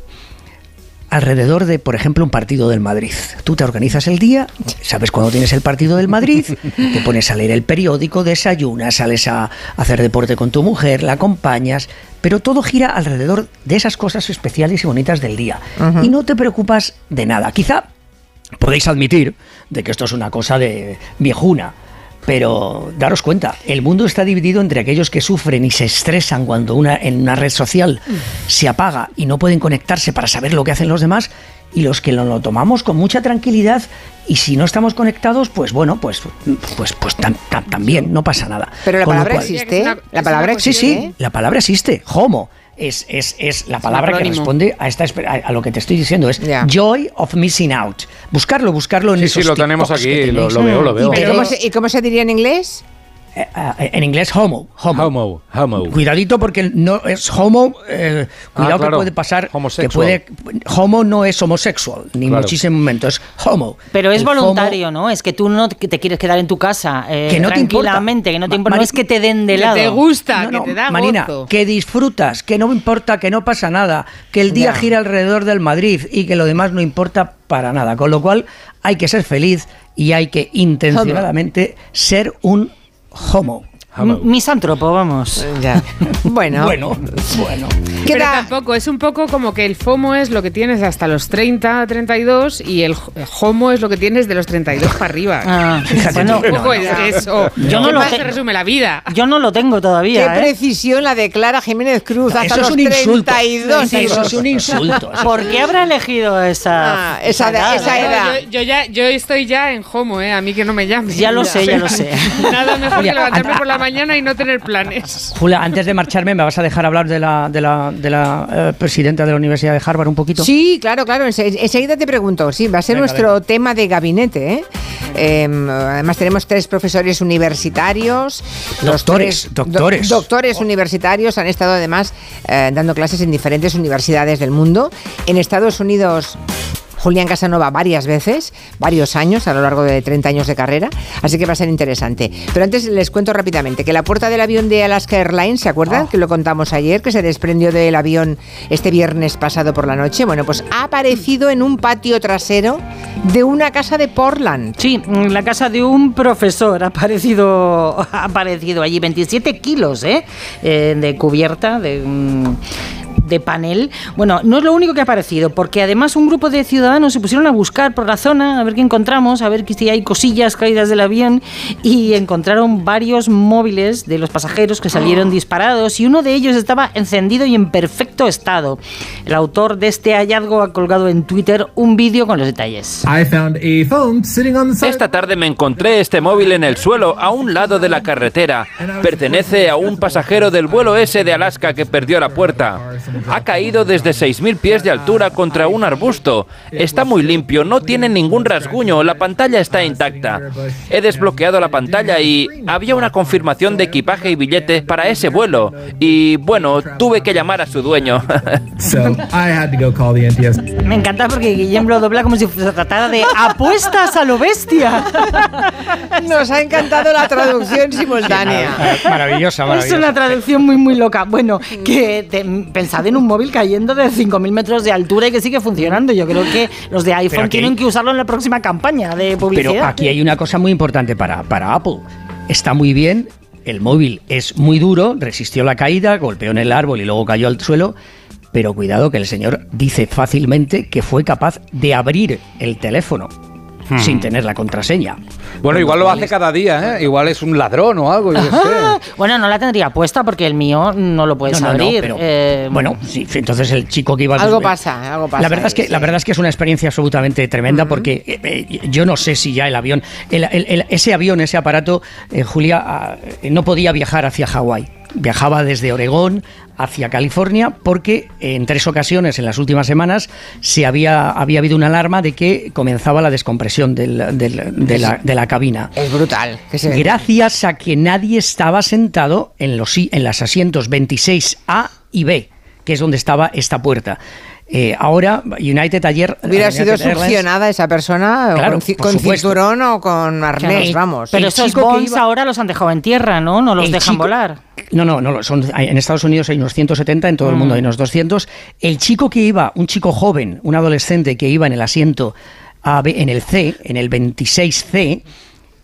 alrededor 1.11 1.65
de, 1.65 1.79
por 1.79 1.95
ejemplo, 1.95 2.25
un 2.25 2.31
partido 2.31 2.69
del 2.69 2.81
Madrid. 2.81 3.13
Tú 3.45 3.57
te 3.57 3.65
organizas 3.65 4.07
el 4.07 4.19
día, 4.19 4.47
sabes 4.83 5.11
cuándo 5.11 5.31
tienes 5.31 5.53
el 5.53 5.61
partido 5.61 5.97
del 5.97 6.09
Madrid, 6.09 6.45
te 6.77 7.01
pones 7.05 7.31
a 7.31 7.37
leer 7.37 7.51
el 7.51 7.63
periódico, 7.63 8.25
desayunas, 8.25 8.97
sales 8.97 9.29
a 9.29 9.51
hacer 9.77 10.03
deporte 10.03 10.37
con 10.37 10.51
tu 10.51 10.63
mujer, 10.63 11.03
la 11.03 11.13
acompañas, 11.13 11.89
pero 12.21 12.41
todo 12.41 12.63
gira 12.63 12.89
alrededor 12.89 13.49
de 13.65 13.77
esas 13.77 13.97
cosas 13.97 14.31
especiales 14.31 14.83
y 14.83 14.87
bonitas 14.87 15.21
del 15.21 15.37
día. 15.37 15.61
Y 16.03 16.09
no 16.09 16.25
te 16.25 16.35
preocupas 16.35 16.95
de 17.09 17.27
nada. 17.27 17.53
Quizá 17.53 17.85
podéis 18.59 18.89
admitir 18.89 19.35
de 19.71 19.83
que 19.83 19.91
esto 19.91 20.05
es 20.05 20.13
una 20.13 20.31
cosa 20.31 20.59
de 20.59 20.99
viejuna. 21.19 21.75
Pero 22.27 22.93
daros 22.99 23.22
cuenta, 23.22 23.55
el 23.66 23.83
mundo 23.83 24.05
está 24.05 24.24
dividido 24.24 24.61
entre 24.61 24.81
aquellos 24.81 25.11
que 25.11 25.20
sufren 25.20 25.64
y 25.64 25.70
se 25.70 25.85
estresan 25.85 26.45
cuando 26.45 26.74
una, 26.74 26.97
en 26.97 27.20
una 27.22 27.37
red 27.37 27.51
social 27.51 28.01
se 28.49 28.68
apaga 28.68 29.11
y 29.16 29.27
no 29.27 29.39
pueden 29.39 29.61
conectarse 29.61 30.12
para 30.12 30.27
saber 30.27 30.53
lo 30.53 30.64
que 30.64 30.72
hacen 30.72 30.89
los 30.89 31.01
demás 31.01 31.31
y 31.72 31.83
los 31.83 32.01
que 32.01 32.11
lo, 32.12 32.24
lo 32.24 32.41
tomamos 32.41 32.83
con 32.83 32.97
mucha 32.97 33.22
tranquilidad 33.22 33.83
y 34.27 34.37
si 34.37 34.57
no 34.57 34.64
estamos 34.64 34.95
conectados, 34.95 35.49
pues 35.51 35.72
bueno, 35.72 36.01
pues, 36.01 36.20
pues, 36.77 36.93
pues 36.95 37.16
tam- 37.16 37.37
tam- 37.49 37.68
también 37.70 38.12
no 38.12 38.24
pasa 38.24 38.49
nada. 38.49 38.72
Pero 38.85 38.99
la 38.99 39.05
Con 39.05 39.12
palabra 39.14 39.35
cual- 39.37 39.45
existe. 39.45 39.85
La 40.11 40.22
palabra 40.22 40.53
Sí, 40.59 40.70
existe. 40.70 40.87
sí, 40.87 41.14
la 41.18 41.31
palabra 41.31 41.59
existe. 41.61 42.03
Homo. 42.12 42.51
Es, 42.77 43.07
es, 43.09 43.35
es 43.39 43.68
la 43.68 43.81
palabra 43.81 44.18
que 44.18 44.24
responde 44.24 44.77
a, 44.79 44.87
esta, 44.87 45.05
a, 45.27 45.33
a 45.37 45.53
lo 45.53 45.62
que 45.62 45.72
te 45.72 45.79
estoy 45.79 45.97
diciendo. 45.97 46.29
Es 46.29 46.41
joy 46.68 47.11
of 47.14 47.35
missing 47.35 47.72
out. 47.72 48.03
Buscarlo, 48.31 48.70
buscarlo 48.72 49.14
en 49.14 49.20
Sí, 49.20 49.29
sí, 49.29 49.41
esos 49.41 49.51
lo 49.51 49.62
tenemos 49.62 49.91
aquí, 49.91 50.27
lo- 50.27 50.49
veo, 50.49 50.83
lo 50.83 50.93
veo. 50.95 51.12
¿Y 51.14 51.24
cómo, 51.24 51.45
se, 51.45 51.66
y 51.66 51.70
cómo 51.70 51.89
se 51.89 52.03
diría 52.03 52.22
en 52.22 52.31
inglés? 52.31 52.85
Eh, 53.39 53.47
eh, 53.78 53.91
en 53.93 54.03
inglés 54.03 54.34
homo. 54.34 54.66
Homo. 54.82 55.05
Homo. 55.05 55.43
homo. 55.55 55.91
Cuidadito 55.91 56.39
porque 56.39 56.70
no 56.72 57.03
es 57.05 57.28
homo. 57.30 57.74
eh, 57.87 58.26
cuidado 58.55 58.74
Ah, 58.74 58.78
claro. 58.78 58.93
que 58.93 58.97
puede 58.97 59.12
pasar. 59.12 59.51
Que 59.51 59.57
Homosexual. 59.59 59.93
puede, 59.93 60.24
homo 60.74 61.05
no 61.05 61.22
es 61.26 61.43
homosexual, 61.43 62.05
ni 62.14 62.28
Claro. 62.28 62.41
muchísimo 62.43 62.78
momento. 62.78 63.07
Es 63.09 63.20
homo. 63.45 63.76
Pero 63.93 64.11
es 64.11 64.22
El 64.22 64.28
homo- 64.28 64.41
voluntario, 64.41 64.91
¿no? 64.91 65.11
Es 65.11 65.22
que 65.22 65.34
tú 65.34 65.51
no 65.51 65.68
te 65.68 66.01
quieres 66.01 66.18
quedar 66.18 66.39
en 66.39 66.47
tu 66.47 66.57
casa 66.57 67.05
eh, 67.11 67.28
Que 67.30 67.39
no 67.39 67.51
te 67.51 67.61
importa. 67.61 67.91
tranquilamente, 67.91 68.32
que 68.32 68.39
no 68.39 68.49
te 68.49 68.57
importa. 68.57 68.78
No 68.78 68.82
es 68.82 68.93
que 68.93 69.05
te 69.05 69.20
den 69.20 69.47
de 69.47 69.57
Que 69.57 69.61
lado. 69.61 69.74
te 69.76 69.89
gusta, 69.89 70.45
No, 70.51 70.62
que 70.64 70.70
te 70.70 70.74
da 70.74 70.91
Marina, 70.91 71.24
gozo. 71.28 71.47
que 71.47 71.66
disfrutas, 71.66 72.43
que 72.43 72.57
no 72.57 72.72
importa, 72.72 73.20
que 73.20 73.30
no 73.30 73.45
pasa 73.45 73.68
nada, 73.70 74.07
que 74.30 74.41
el 74.41 74.53
día 74.53 74.72
Ya. 74.72 74.74
gira 74.80 74.97
alrededor 74.99 75.45
del 75.45 75.61
Madrid 75.61 76.07
y 76.11 76.24
que 76.24 76.37
lo 76.37 76.47
demás 76.47 76.72
no 76.72 76.80
importa 76.80 77.34
para 77.49 77.74
nada. 77.74 77.97
Con 77.97 78.11
lo 78.11 78.22
cual 78.22 78.47
hay 78.82 78.97
que 78.97 79.09
ser 79.09 79.24
feliz 79.24 79.68
y 79.95 80.12
hay 80.12 80.28
que 80.28 80.49
intencionadamente 80.55 81.76
ser 81.93 82.32
un 82.43 82.70
homo. 83.17 83.64
M- 83.73 83.76
Misántropo, 84.05 84.93
vamos. 84.93 85.47
Ya. 85.61 85.83
Bueno. 86.25 86.65
Bueno, 86.67 86.97
bueno. 87.39 87.69
Pero 88.07 88.21
tampoco, 88.25 88.75
es 88.75 88.87
un 88.89 88.99
poco 88.99 89.27
como 89.27 89.53
que 89.55 89.65
el 89.67 89.75
FOMO 89.77 90.15
es 90.15 90.31
lo 90.31 90.43
que 90.43 90.51
tienes 90.51 90.83
hasta 90.83 91.07
los 91.09 91.29
30, 91.29 91.87
32 91.87 92.61
y 92.61 92.83
el 92.83 92.95
HOMO 93.41 93.73
es 93.73 93.81
lo 93.81 93.89
que 93.89 93.97
tienes 93.97 94.29
de 94.29 94.35
los 94.35 94.47
32 94.47 94.93
para 94.95 95.05
arriba. 95.07 95.43
Ah, 95.47 95.83
bueno, 96.13 96.37
un 96.39 96.43
poco 96.51 96.65
no, 96.67 96.73
es 96.75 96.93
no. 96.93 97.05
eso. 97.05 97.51
Yo 97.57 97.81
no 97.81 97.87
¿Qué 97.89 97.93
lo 97.93 98.03
se 98.05 98.19
resume 98.25 98.53
la 98.53 98.65
vida? 98.65 99.03
Yo 99.15 99.27
no 99.27 99.39
lo 99.39 99.53
tengo 99.53 99.81
todavía. 99.81 100.33
Qué 100.33 100.39
¿eh? 100.39 100.43
precisión 100.43 101.03
la 101.05 101.15
de 101.15 101.31
Clara 101.31 101.61
Jiménez 101.63 102.03
Cruz. 102.05 102.35
Hasta 102.35 102.47
Eso 102.47 102.55
es 102.57 102.61
los 102.63 102.71
un 102.73 102.81
insulto. 102.81 103.33
32. 103.33 103.89
Sí, 103.89 103.97
eso 103.97 104.23
es 104.23 104.33
un 104.35 104.47
insulto. 104.47 105.11
¿Por 105.23 105.49
qué 105.49 105.61
habrá 105.61 105.85
elegido 105.85 106.43
esa, 106.43 107.15
Ah, 107.17 107.21
esa 107.23 107.51
de- 107.51 107.59
esa 107.59 107.91
No, 108.01 108.07
edad. 108.11 108.35
Yo, 108.43 108.51
yo 108.51 108.63
ya, 108.63 108.87
yo 108.87 109.05
estoy 109.05 109.47
ya 109.47 109.73
en 109.73 109.83
HOMO, 109.91 110.21
¿eh? 110.21 110.33
A 110.33 110.41
mí 110.41 110.53
que 110.55 110.65
no 110.65 110.73
me 110.73 110.87
llamen. 110.87 111.17
Ya 111.17 111.33
lo 111.33 111.45
sé, 111.45 111.65
ya 111.67 111.79
lo 111.79 111.89
sé. 111.89 112.11
Nada 112.43 112.77
mejor 112.77 113.03
que 113.03 113.13
levantarme 113.13 113.55
por 113.57 113.67
la 113.67 113.79
mañana 113.79 113.86
y 113.89 114.22
no 114.22 114.34
tener 114.34 114.61
planes. 114.61 115.32
Julia, 115.39 115.62
antes 115.62 115.87
de 115.87 115.95
marcharme, 115.95 116.34
¿me 116.34 116.43
vas 116.43 116.59
a 116.59 116.62
dejar 116.62 116.84
hablar 116.87 117.07
de 117.09 117.18
la, 117.20 117.49
de 117.51 117.61
la, 117.61 117.93
de 117.95 118.11
la 118.11 118.49
eh, 118.53 118.72
presidenta 118.78 119.24
de 119.24 119.30
la 119.32 119.37
Universidad 119.37 119.72
de 119.72 119.80
Harvard 119.84 120.09
un 120.09 120.14
poquito? 120.14 120.45
Sí, 120.45 120.78
claro, 120.80 121.05
claro. 121.05 121.24
ense- 121.26 121.57
Enseguida 121.61 121.97
te 121.97 122.07
pregunto. 122.07 122.51
Sí, 122.53 122.68
va 122.68 122.80
a 122.80 122.82
ser 122.82 122.97
Venga, 122.97 123.07
nuestro 123.07 123.41
tema 123.43 123.74
de 123.74 123.87
gabinete. 123.89 124.53
¿eh? 124.55 124.64
Em, 125.14 125.68
además 125.70 126.16
tenemos 126.16 126.47
tres 126.47 126.66
profesores 126.68 127.20
universitarios. 127.20 128.43
Los 128.82 129.05
Doctores, 129.05 129.43
tres 129.43 129.55
doctores. 129.55 130.09
doctores 130.09 130.61
universitarios 130.61 131.39
han 131.39 131.47
estado 131.47 131.72
además 131.74 132.12
eh, 132.49 132.70
dando 132.72 132.95
clases 132.95 133.20
en 133.20 133.30
diferentes 133.30 133.74
universidades 133.74 134.39
del 134.39 134.51
mundo. 134.51 134.91
En 135.26 135.37
Estados 135.37 135.80
Unidos... 135.80 136.37
Julián 136.99 137.27
Casanova 137.27 137.71
varias 137.71 138.07
veces, 138.07 138.53
varios 138.79 139.17
años, 139.17 139.47
a 139.49 139.55
lo 139.55 139.63
largo 139.63 139.83
de 139.83 140.03
30 140.03 140.29
años 140.29 140.47
de 140.47 140.57
carrera, 140.57 140.91
así 141.23 141.39
que 141.39 141.47
va 141.47 141.53
a 141.53 141.57
ser 141.57 141.69
interesante. 141.69 142.31
Pero 142.53 142.65
antes 142.65 142.85
les 142.85 143.11
cuento 143.11 143.33
rápidamente 143.33 143.85
que 143.85 143.93
la 143.93 144.03
puerta 144.03 144.29
del 144.29 144.41
avión 144.41 144.69
de 144.69 144.85
Alaska 144.85 145.17
Airlines, 145.17 145.61
¿se 145.61 145.69
acuerdan? 145.69 146.09
Que 146.09 146.19
lo 146.19 146.29
contamos 146.29 146.73
ayer, 146.73 147.03
que 147.03 147.13
se 147.13 147.23
desprendió 147.23 147.73
del 147.73 147.95
avión 147.95 148.39
este 148.71 148.91
viernes 148.91 149.37
pasado 149.37 149.73
por 149.75 149.87
la 149.87 149.97
noche. 149.97 150.25
Bueno, 150.25 150.45
pues 150.45 150.65
ha 150.71 150.85
aparecido 150.85 151.51
en 151.51 151.63
un 151.63 151.77
patio 151.77 152.21
trasero 152.21 152.79
de 153.33 153.45
una 153.45 153.71
casa 153.71 153.99
de 153.99 154.09
Portland. 154.09 154.75
Sí, 154.79 155.03
la 155.07 155.43
casa 155.43 155.69
de 155.69 155.85
un 155.85 156.13
profesor 156.13 156.83
ha 156.83 156.89
aparecido, 156.89 157.97
ha 158.13 158.25
aparecido 158.25 158.83
allí 158.83 159.01
27 159.01 159.59
kilos 159.61 160.05
¿eh? 160.05 160.25
Eh, 160.63 160.97
de 160.99 161.17
cubierta, 161.17 161.79
de, 161.79 162.03
mm, 162.05 162.57
de 163.27 163.41
panel. 163.41 163.91
Bueno, 164.16 164.41
no 164.43 164.59
es 164.59 164.64
lo 164.64 164.72
único 164.72 164.95
que 164.95 165.01
ha 165.01 165.05
aparecido, 165.05 165.51
porque 165.51 165.83
además 165.83 166.16
un 166.16 166.27
grupo 166.27 166.51
de 166.51 166.64
ciudadanos 166.64 167.12
se 167.12 167.20
pusieron 167.20 167.47
a 167.47 167.51
buscar 167.51 167.95
por 167.95 168.07
la 168.07 168.16
zona, 168.16 168.61
a 168.61 168.64
ver 168.64 168.74
qué 168.74 168.81
encontramos, 168.81 169.43
a 169.43 169.49
ver 169.49 169.64
si 169.66 169.89
hay 169.89 170.03
cosillas 170.03 170.57
caídas 170.57 170.89
del 170.89 171.01
avión, 171.01 171.43
y 171.83 172.14
encontraron 172.14 172.85
varios 172.85 173.29
móviles 173.29 174.07
de 174.07 174.18
los 174.18 174.31
pasajeros 174.31 174.81
que 174.81 174.91
salieron 174.91 175.31
disparados, 175.31 176.01
y 176.01 176.07
uno 176.07 176.22
de 176.22 176.35
ellos 176.35 176.57
estaba 176.57 176.91
encendido 176.95 177.47
y 177.47 177.55
en 177.55 177.70
perfecto 177.70 178.29
estado. 178.29 178.79
El 179.24 179.35
autor 179.35 179.79
de 179.79 179.89
este 179.89 180.14
hallazgo 180.14 180.62
ha 180.62 180.72
colgado 180.72 181.09
en 181.09 181.24
Twitter 181.24 181.66
un 181.74 181.97
vídeo 181.97 182.27
con 182.27 182.39
los 182.39 182.47
detalles. 182.47 183.05
Esta 184.87 185.11
tarde 185.11 185.37
me 185.37 185.47
encontré 185.47 186.01
este 186.01 186.20
móvil 186.20 186.53
en 186.53 186.64
el 186.64 186.77
suelo 186.77 187.18
a 187.18 187.31
un 187.31 187.55
lado 187.55 187.79
de 187.79 187.89
la 187.89 188.03
carretera. 188.03 188.66
Pertenece 189.03 189.68
a 189.68 189.77
un 189.77 189.97
pasajero 189.97 190.51
del 190.51 190.66
vuelo 190.66 190.97
S 190.97 191.22
de 191.22 191.33
Alaska 191.33 191.74
que 191.74 191.87
perdió 191.87 192.20
la 192.20 192.29
puerta. 192.29 192.81
Ha 193.29 193.43
caído 193.45 193.85
desde 193.85 194.11
6.000 194.11 194.57
pies 194.57 194.83
de 194.83 194.91
altura 194.91 195.31
contra 195.31 195.69
un 195.69 195.85
arbusto. 195.85 196.47
Está 196.71 197.05
muy 197.05 197.23
limpio, 197.23 197.64
no 197.64 197.81
tiene 197.81 198.09
ningún 198.09 198.45
rasguño, 198.45 199.03
la 199.03 199.14
pantalla 199.14 199.61
está 199.61 199.83
intacta. 199.85 200.41
He 200.91 201.01
desbloqueado 201.01 201.61
la 201.61 201.69
pantalla 201.69 202.21
y 202.21 202.49
había 202.67 202.95
una 202.95 203.11
confirmación 203.11 203.77
de 203.77 203.85
equipaje 203.85 204.31
y 204.31 204.35
billete 204.37 204.83
para 204.83 205.09
ese 205.09 205.29
vuelo. 205.29 205.73
Y 205.99 206.37
bueno, 206.37 206.81
tuve 206.99 207.23
que 207.23 207.33
llamar 207.35 207.61
a 207.61 207.67
su 207.67 207.83
dueño. 207.83 208.23
Me 210.85 210.95
encanta 210.95 211.29
porque 211.29 211.55
Guillem 211.55 211.87
lo 211.87 212.01
dobla 212.01 212.23
como 212.23 212.37
si 212.37 212.47
se 212.47 212.73
tratara 212.73 213.09
de 213.09 213.23
apuestas 213.37 214.17
a 214.17 214.25
lo 214.25 214.39
bestia. 214.39 215.05
Nos 216.29 216.51
ha 216.51 216.61
encantado 216.61 217.12
la 217.12 217.27
traducción 217.29 217.93
simultánea. 217.93 218.71
Maravillosa, 219.05 219.62
Es 219.64 219.69
maravillosa. 219.69 219.97
una 219.99 220.14
traducción 220.14 220.62
muy, 220.64 220.77
muy 220.77 220.95
loca. 220.95 221.25
Bueno, 221.25 221.61
que 221.85 222.27
te- 222.31 222.45
pensad 222.73 223.06
en 223.07 223.17
un 223.17 223.27
móvil 223.27 223.51
cayendo 223.51 223.95
de 223.95 224.05
5.000 224.11 224.51
metros 224.51 224.85
de 224.85 224.93
altura 224.93 225.29
y 225.29 225.33
que 225.33 225.41
sigue 225.41 225.61
funcionando. 225.61 226.13
Yo 226.13 226.27
creo 226.27 226.43
que 226.45 226.69
los 226.91 227.05
de 227.05 227.15
iPhone 227.15 227.45
aquí- 227.45 227.59
tienen 227.59 227.77
que 227.77 227.85
usarlo 227.85 228.11
en 228.11 228.17
la 228.17 228.25
próxima 228.25 228.61
campaña 228.61 229.15
de 229.15 229.37
publicidad. 229.37 229.73
Pero 229.73 229.85
aquí 229.85 230.09
hay 230.09 230.21
una 230.21 230.37
cosa 230.37 230.59
muy 230.59 230.73
importante 230.73 231.17
para, 231.17 231.43
para 231.43 231.75
Apple. 231.75 231.99
Está 232.49 232.75
muy 232.75 232.93
bien, 232.93 233.29
el 233.65 233.81
móvil 233.81 234.21
es 234.29 234.57
muy 234.57 234.79
duro, 234.79 235.17
resistió 235.19 235.65
la 235.65 235.75
caída, 235.77 236.17
golpeó 236.19 236.51
en 236.51 236.59
el 236.59 236.73
árbol 236.73 237.01
y 237.01 237.05
luego 237.05 237.25
cayó 237.25 237.49
al 237.49 237.61
suelo. 237.61 237.95
Pero 238.53 238.73
cuidado 238.75 239.11
que 239.11 239.19
el 239.19 239.27
señor 239.27 239.67
dice 239.73 240.07
fácilmente 240.07 240.89
que 240.89 241.03
fue 241.03 241.25
capaz 241.25 241.61
de 241.73 241.95
abrir 241.95 242.39
el 242.59 242.79
teléfono. 242.79 243.29
Hmm. 243.89 243.99
sin 243.99 244.18
tener 244.20 244.45
la 244.45 244.53
contraseña. 244.55 245.16
Bueno, 245.62 245.78
igual 245.78 246.01
lo 246.01 246.11
hace 246.11 246.26
cada 246.26 246.51
día, 246.51 246.99
¿eh? 246.99 247.05
Igual 247.05 247.28
es 247.28 247.41
un 247.43 247.57
ladrón 247.57 247.99
o 247.99 248.11
algo, 248.12 248.32
yo 248.32 248.41
qué 248.43 248.51
sé. 248.51 248.57
Bueno, 249.16 249.39
no 249.39 249.49
la 249.49 249.59
tendría 249.59 249.91
puesta 249.91 250.24
porque 250.24 250.47
el 250.47 250.55
mío 250.55 250.93
no 250.93 251.24
lo 251.26 251.39
puedes 251.39 251.61
No, 251.61 251.68
no, 251.72 251.78
no, 251.78 251.84
abrir. 251.84 252.01
pero- 252.01 252.16
Eh, 252.18 252.68
Bueno, 252.70 252.97
sí, 253.07 253.26
entonces 253.34 253.70
el 253.70 253.89
chico 253.89 254.16
que 254.16 254.24
iba... 254.24 254.37
Algo 254.37 254.61
pasa, 254.61 255.14
algo 255.14 255.28
pasa. 255.28 255.43
La 255.43 255.49
verdad, 255.49 255.66
es 255.66 255.74
que, 255.74 255.89
la 255.89 255.99
verdad 256.01 256.16
es 256.16 256.24
que 256.24 256.32
es 256.32 256.39
una 256.39 256.49
experiencia 256.49 256.89
absolutamente 256.89 257.47
tremenda 257.49 257.84
porque 257.87 258.22
eh, 258.26 258.41
eh, 258.43 258.80
yo 258.91 259.07
no 259.07 259.16
sé 259.16 259.37
si 259.37 259.53
ya 259.55 259.68
el 259.68 259.76
avión, 259.76 260.03
el- 260.30 260.45
el- 260.51 260.66
el- 260.68 260.87
ese 260.89 261.14
avión, 261.14 261.41
ese 261.41 261.57
aparato, 261.57 262.03
eh, 262.32 262.43
Julia, 262.43 262.82
ah, 262.84 263.16
eh, 263.43 263.51
no 263.51 263.62
podía 263.62 263.93
viajar 263.93 264.26
hacia 264.26 264.47
Hawái. 264.47 264.89
Viajaba 265.15 265.65
desde 265.65 265.93
Oregón 265.93 266.43
hacia 266.79 267.09
California 267.09 267.71
porque 267.83 268.29
en 268.41 268.67
tres 268.67 268.87
ocasiones 268.87 269.39
en 269.39 269.45
las 269.47 269.57
últimas 269.59 269.87
semanas 269.87 270.29
se 270.61 270.85
había, 270.85 271.31
había 271.31 271.61
habido 271.61 271.75
una 271.77 271.87
alarma 271.87 272.21
de 272.23 272.33
que 272.33 272.71
comenzaba 272.75 273.23
la 273.23 273.31
descompresión 273.31 273.95
del- 273.95 274.37
del- 274.37 274.87
de, 274.87 274.99
la, 274.99 275.19
de 275.23 275.35
la 275.35 275.47
cabina. 275.47 275.91
Es 275.95 276.13
brutal. 276.13 276.59
que 276.71 276.79
se- 276.79 276.97
Gracias 276.99 277.65
a 277.65 277.75
que 277.75 277.97
nadie 277.97 278.39
estaba 278.39 278.83
sentado 278.83 279.55
en 279.59 279.77
los, 279.77 279.97
en 279.97 280.23
las 280.25 280.43
asientos 280.43 280.91
26A 280.91 281.89
y 282.13 282.25
B, 282.25 282.51
que 282.85 282.93
es 282.93 283.01
donde 283.01 283.17
estaba 283.17 283.51
esta 283.55 283.81
puerta. 283.81 284.19
Eh, 284.69 284.97
ahora, 284.99 285.45
United 285.61 286.05
ayer... 286.07 286.37
Hubiera 286.43 286.67
United 286.69 286.83
sido 286.85 286.95
Airlines- 286.97 287.19
succionada 287.21 287.69
esa 287.69 287.87
persona 287.87 288.51
Claro, 288.57 288.81
con, 288.99 289.19
cinturón 289.19 289.81
o 289.81 290.01
con 290.01 290.43
arnés, 290.43 290.91
claro. 290.91 290.93
vamos. 290.93 291.31
Pero 291.31 291.47
El 291.49 291.73
bonds 291.73 292.11
iba- 292.11 292.21
ahora 292.21 292.45
los 292.45 292.59
han 292.59 292.67
dejado 292.67 292.91
en 292.91 293.01
tierra, 293.01 293.41
¿no? 293.41 293.63
No 293.63 293.77
los 293.77 293.87
El 293.87 293.93
dejan 293.93 294.15
chico- 294.15 294.25
volar. 294.25 294.66
No, 294.93 295.05
no, 295.05 295.20
no, 295.20 295.43
son, 295.43 295.64
en 295.76 295.99
Estados 295.99 296.24
Unidos 296.24 296.49
hay 296.49 296.59
unos 296.59 296.72
170, 296.74 297.28
en 297.28 297.37
todo 297.37 297.51
el 297.51 297.57
Mm. 297.57 297.59
mundo 297.59 297.74
hay 297.74 297.80
unos 297.80 297.97
200. 297.97 298.49
El 298.80 298.99
chico 298.99 299.28
que 299.30 299.41
iba, 299.41 299.72
un 299.74 299.87
chico 299.87 300.12
joven, 300.12 300.61
un 300.62 300.74
adolescente 300.74 301.37
que 301.37 301.49
iba 301.49 301.66
en 301.66 301.72
el 301.72 301.82
asiento 301.82 302.34
AB, 302.82 303.09
en 303.20 303.28
el 303.28 303.43
C, 303.43 303.74
en 303.82 303.97
el 303.97 304.09
26C, 304.09 305.22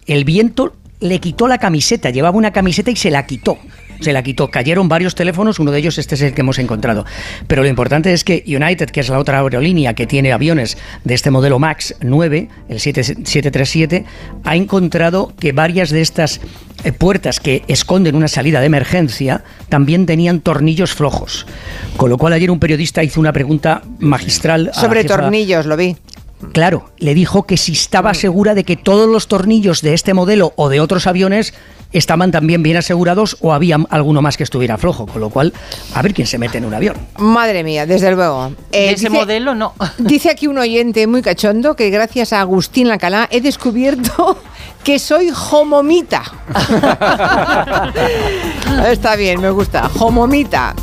el 0.07 0.25
viento 0.25 0.75
le 1.01 1.19
quitó 1.19 1.49
la 1.49 1.59
camiseta, 1.59 2.11
llevaba 2.11 2.37
una 2.37 2.53
camiseta 2.53 2.93
y 2.93 2.97
se 2.97 3.11
la 3.11 3.27
quitó. 3.27 3.59
Se 4.01 4.13
la 4.13 4.23
quitó. 4.23 4.49
Cayeron 4.51 4.89
varios 4.89 5.15
teléfonos, 5.15 5.59
uno 5.61 5.71
de 5.71 5.79
ellos 5.79 5.99
este 5.99 6.15
es 6.17 6.23
el 6.23 6.35
que 6.35 6.41
hemos 6.41 6.59
encontrado. 6.59 7.05
Pero 7.47 7.63
lo 7.63 7.69
importante 7.69 8.13
es 8.13 8.25
que 8.25 8.43
United, 8.47 8.91
que 8.91 9.01
es 9.01 9.09
la 9.09 9.19
otra 9.19 9.39
aerolínea 9.41 9.95
que 9.95 10.07
tiene 10.07 10.33
aviones 10.33 10.77
de 11.05 11.15
este 11.15 11.31
modelo 11.31 11.59
MAX 11.59 11.95
9, 12.01 12.49
el 12.69 12.81
7 12.81 13.05
737, 13.05 14.05
ha 14.45 14.57
encontrado 14.57 15.33
que 15.39 15.53
varias 15.53 15.91
de 15.91 16.01
estas 16.01 16.41
eh, 16.85 16.93
puertas 16.93 17.39
que 17.39 17.63
esconden 17.69 18.17
una 18.17 18.29
salida 18.29 18.61
de 18.61 18.67
emergencia 18.67 19.45
también 19.69 20.07
tenían 20.07 20.41
tornillos 20.41 20.93
flojos. 20.95 21.47
Con 21.97 22.11
lo 22.11 22.19
cual 22.19 22.33
ayer 22.33 22.51
un 22.51 22.59
periodista 22.59 23.03
hizo 23.05 23.21
una 23.21 23.33
pregunta 23.33 23.83
magistral. 24.01 24.69
a 24.73 24.77
la 24.77 24.81
Sobre 24.81 25.03
jefa- 25.03 25.17
tornillos, 25.21 25.67
lo 25.67 25.77
vi. 25.77 25.97
Claro, 26.53 26.91
le 26.99 27.15
dijo 27.15 27.45
que 27.45 27.57
si 27.57 27.73
estaba 27.73 28.15
segura 28.15 28.55
de 28.55 28.65
que 28.65 28.77
todos 28.77 29.09
los 29.09 29.29
tornillos 29.29 29.81
de 29.81 29.95
este 29.95 30.13
modelo 30.15 30.53
o 30.57 30.69
de 30.69 30.81
otros 30.81 31.07
aviones 31.07 31.55
estaban 31.93 32.31
también 32.33 32.63
bien 32.63 32.77
asegurados 32.77 33.37
o 33.41 33.53
había 33.53 33.77
alguno 33.91 34.23
más 34.23 34.37
que 34.37 34.43
estuviera 34.43 34.79
flojo, 34.79 35.07
con 35.07 35.21
lo 35.21 35.31
cual 35.31 35.53
a 35.95 36.03
ver 36.03 36.15
quién 36.15 36.27
se 36.27 36.39
mete 36.39 36.59
en 36.59 36.65
un 36.65 36.75
avión. 36.75 36.97
Madre 37.19 37.63
mía, 37.63 37.87
desde 37.87 38.11
luego. 38.13 38.53
Eh, 38.73 38.93
ese 38.93 39.11
modelo 39.11 39.55
no. 39.55 39.75
Dice 39.99 40.31
aquí 40.31 40.47
un 40.47 40.59
oyente 40.59 41.07
muy 41.07 41.23
cachondo 41.23 41.77
que 41.77 41.91
gracias 41.91 42.33
a 42.33 42.41
Agustín 42.41 42.89
Lacalá 42.89 43.29
he 43.31 43.41
descubierto 43.41 44.39
que 44.85 44.99
soy 44.99 45.31
homomita. 45.51 46.23
Está 48.91 49.17
bien, 49.17 49.41
me 49.41 49.51
gusta. 49.51 49.91
Homomita. 49.99 50.75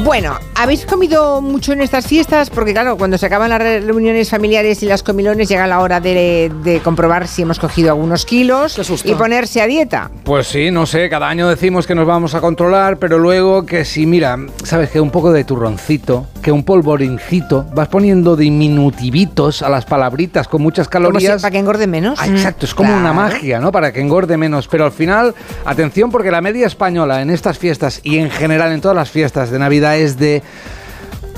Bueno, 0.00 0.36
¿habéis 0.56 0.86
comido 0.86 1.42
mucho 1.42 1.72
en 1.74 1.82
estas 1.82 2.06
fiestas? 2.06 2.48
Porque 2.48 2.72
claro, 2.72 2.96
cuando 2.96 3.18
se 3.18 3.26
acaban 3.26 3.50
las 3.50 3.58
re- 3.60 3.80
reuniones 3.80 4.30
familiares 4.30 4.82
y 4.82 4.86
las 4.86 5.02
comilones 5.02 5.48
llega 5.48 5.66
la 5.66 5.80
hora 5.80 6.00
de, 6.00 6.50
de 6.64 6.80
comprobar 6.80 7.28
si 7.28 7.42
hemos 7.42 7.58
cogido 7.58 7.90
algunos 7.90 8.24
kilos 8.24 8.80
y 9.04 9.14
ponerse 9.14 9.60
a 9.60 9.66
dieta. 9.66 10.10
Pues 10.24 10.46
sí, 10.48 10.70
no 10.70 10.86
sé, 10.86 11.10
cada 11.10 11.28
año 11.28 11.46
decimos 11.48 11.86
que 11.86 11.94
nos 11.94 12.06
vamos 12.06 12.34
a 12.34 12.40
controlar, 12.40 12.96
pero 12.96 13.18
luego 13.18 13.66
que 13.66 13.84
si, 13.84 14.06
mira, 14.06 14.38
sabes 14.64 14.90
que 14.90 14.98
un 14.98 15.10
poco 15.10 15.30
de 15.30 15.44
turroncito, 15.44 16.26
que 16.42 16.50
un 16.50 16.64
polvorincito, 16.64 17.66
vas 17.74 17.88
poniendo 17.88 18.34
diminutivitos 18.34 19.62
a 19.62 19.68
las 19.68 19.84
palabritas 19.84 20.48
con 20.48 20.62
muchas 20.62 20.88
Como 20.88 21.06
si- 21.08 21.12
calorías. 21.26 21.42
para 21.42 21.52
que 21.52 21.58
engorde 21.58 21.86
menos. 21.86 22.18
Ah, 22.20 22.26
exacto, 22.28 22.64
es 22.64 22.74
como 22.74 22.96
una 22.96 23.12
magia, 23.12 23.60
¿no? 23.60 23.70
Para 23.70 23.92
que 23.92 24.00
engorde 24.00 24.36
menos. 24.38 24.68
Pero 24.68 24.86
al 24.86 24.92
final, 24.92 25.34
atención, 25.66 26.10
porque 26.10 26.30
la 26.30 26.40
media 26.40 26.66
española 26.66 27.20
en 27.20 27.28
estas 27.30 27.58
fiestas 27.58 28.00
y 28.02 28.16
en 28.18 28.30
general 28.30 28.72
en 28.72 28.80
todas 28.80 28.96
las 28.96 29.10
fiestas 29.10 29.50
de 29.50 29.58
Navidad 29.58 29.81
es 29.96 30.18
de 30.18 30.42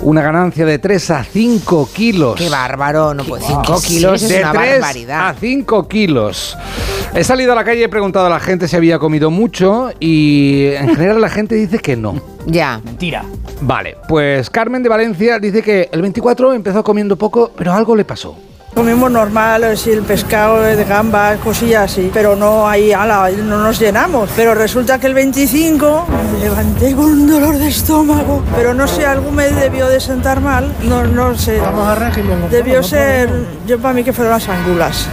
una 0.03 0.23
ganancia 0.23 0.67
de 0.67 0.79
3 0.79 1.11
a 1.13 1.25
5 1.25 1.89
kilos. 1.93 2.35
Qué 2.37 2.49
bárbaro, 2.49 3.15
no 3.15 3.25
puede 3.25 3.45
5 3.47 3.81
kilos 3.83 4.23
es 4.23 4.29
de 4.29 4.41
una 4.41 4.53
3 4.53 4.71
barbaridad. 4.81 5.29
a 5.29 5.35
5 5.35 5.89
kilos. 5.89 6.57
He 7.15 7.23
salido 7.25 7.53
a 7.53 7.55
la 7.55 7.65
calle 7.65 7.81
y 7.81 7.85
he 7.85 7.89
preguntado 7.89 8.27
a 8.27 8.31
la 8.31 8.41
gente 8.41 8.67
si 8.69 8.77
había 8.77 8.99
comido 8.99 9.31
mucho 9.31 9.91
y 10.01 10.67
en 10.75 10.89
general 10.95 11.21
la 11.21 11.31
gente 11.31 11.55
dice 11.55 11.79
que 11.79 11.97
no. 11.97 12.21
Ya. 12.47 12.81
Mentira. 12.85 13.25
Vale, 13.61 13.97
pues 14.09 14.51
Carmen 14.51 14.83
de 14.83 14.89
Valencia 14.89 15.39
dice 15.39 15.63
que 15.63 15.89
el 15.93 16.03
24 16.03 16.53
empezó 16.53 16.83
comiendo 16.83 17.17
poco, 17.17 17.53
pero 17.57 17.73
algo 17.73 17.95
le 17.97 18.05
pasó. 18.05 18.37
Comimos 18.75 19.11
normal, 19.11 19.63
así 19.65 19.93
el 19.93 20.03
pescado 20.03 20.61
de 20.61 20.85
gambas, 20.85 21.39
cosillas 21.39 21.93
así, 21.93 22.11
pero 22.13 22.35
no 22.35 22.69
ahí, 22.69 22.93
ala, 22.93 23.31
no 23.31 23.59
nos 23.59 23.79
llenamos. 23.79 24.29
Pero 24.35 24.55
resulta 24.55 24.99
que 24.99 25.07
el 25.07 25.15
25 25.15 26.07
me 26.33 26.41
levanté 26.41 26.93
con 26.95 27.05
un 27.05 27.29
dolor 27.29 27.57
de 27.57 27.69
estómago, 27.69 28.43
pero 28.57 28.75
no 28.75 28.89
sé, 28.89 29.07
algo 29.07 29.31
me 29.31 29.49
debió 29.51 29.87
de 29.87 30.01
sentar 30.01 30.41
mal, 30.41 30.73
no, 30.83 31.05
no 31.05 31.37
sé. 31.39 31.61
Debió 32.51 32.83
ser, 32.83 33.31
yo 33.65 33.79
para 33.79 33.95
mí 33.95 34.03
que 34.03 34.13
fueron 34.13 34.33
las 34.33 34.49
angulas. 34.49 35.09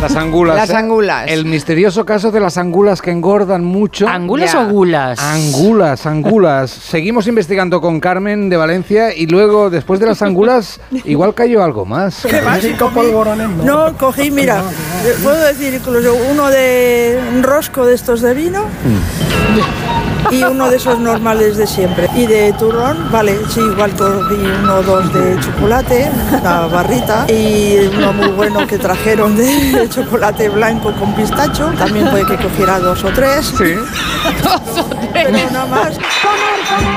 Las 0.00 0.16
angulas. 0.16 0.56
Las 0.56 0.70
¿eh? 0.70 0.76
angulas. 0.76 1.24
El 1.28 1.44
misterioso 1.44 2.04
caso 2.04 2.30
de 2.30 2.40
las 2.40 2.56
angulas 2.58 3.02
que 3.02 3.10
engordan 3.10 3.64
mucho. 3.64 4.08
¿Angulas 4.08 4.54
o 4.54 4.66
gulas? 4.66 5.18
Angulas, 5.20 6.06
angulas. 6.06 6.70
Seguimos 6.92 7.26
investigando 7.26 7.80
con 7.80 8.00
Carmen 8.00 8.48
de 8.48 8.56
Valencia 8.56 9.14
y 9.14 9.26
luego, 9.26 9.70
después 9.70 10.00
de 10.00 10.06
las 10.06 10.22
angulas, 10.22 10.80
igual 11.04 11.34
cayó 11.34 11.62
algo 11.62 11.84
más. 11.84 12.26
¿Qué 12.28 12.40
más? 12.42 12.62
Comí- 12.62 13.64
No, 13.64 13.96
cogí, 13.96 14.30
mira, 14.30 14.62
puedo 15.22 15.40
decir 15.44 15.74
incluso 15.74 16.14
uno 16.30 16.48
de 16.48 17.18
un 17.34 17.42
rosco 17.42 17.86
de 17.86 17.94
estos 17.94 18.20
de 18.22 18.34
vino 18.34 18.64
y 20.30 20.42
uno 20.44 20.70
de 20.70 20.76
esos 20.76 20.98
normales 20.98 21.56
de 21.56 21.66
siempre. 21.66 22.08
Y 22.14 22.26
de 22.26 22.52
turrón, 22.52 22.96
vale, 23.10 23.38
sí, 23.48 23.60
igual 23.60 23.92
cogí 23.92 24.34
uno 24.62 24.76
o 24.76 24.82
dos 24.82 25.12
de 25.12 25.38
chocolate, 25.40 26.10
una 26.40 26.66
barrita, 26.66 27.26
y 27.28 27.90
uno 27.96 28.12
muy 28.12 28.28
bueno 28.28 28.66
que 28.66 28.78
trajeron 28.78 29.36
de 29.36 29.88
chocolate 29.88 30.48
blanco 30.48 30.92
con 30.92 31.14
pistacho. 31.14 31.72
También 31.78 32.08
puede 32.10 32.26
que 32.26 32.36
cogiera 32.36 32.78
dos 32.78 33.02
o 33.04 33.08
tres. 33.08 33.52
Sí. 33.56 33.74
Pero 35.12 35.21
nada 35.52 35.66
más. 35.66 35.98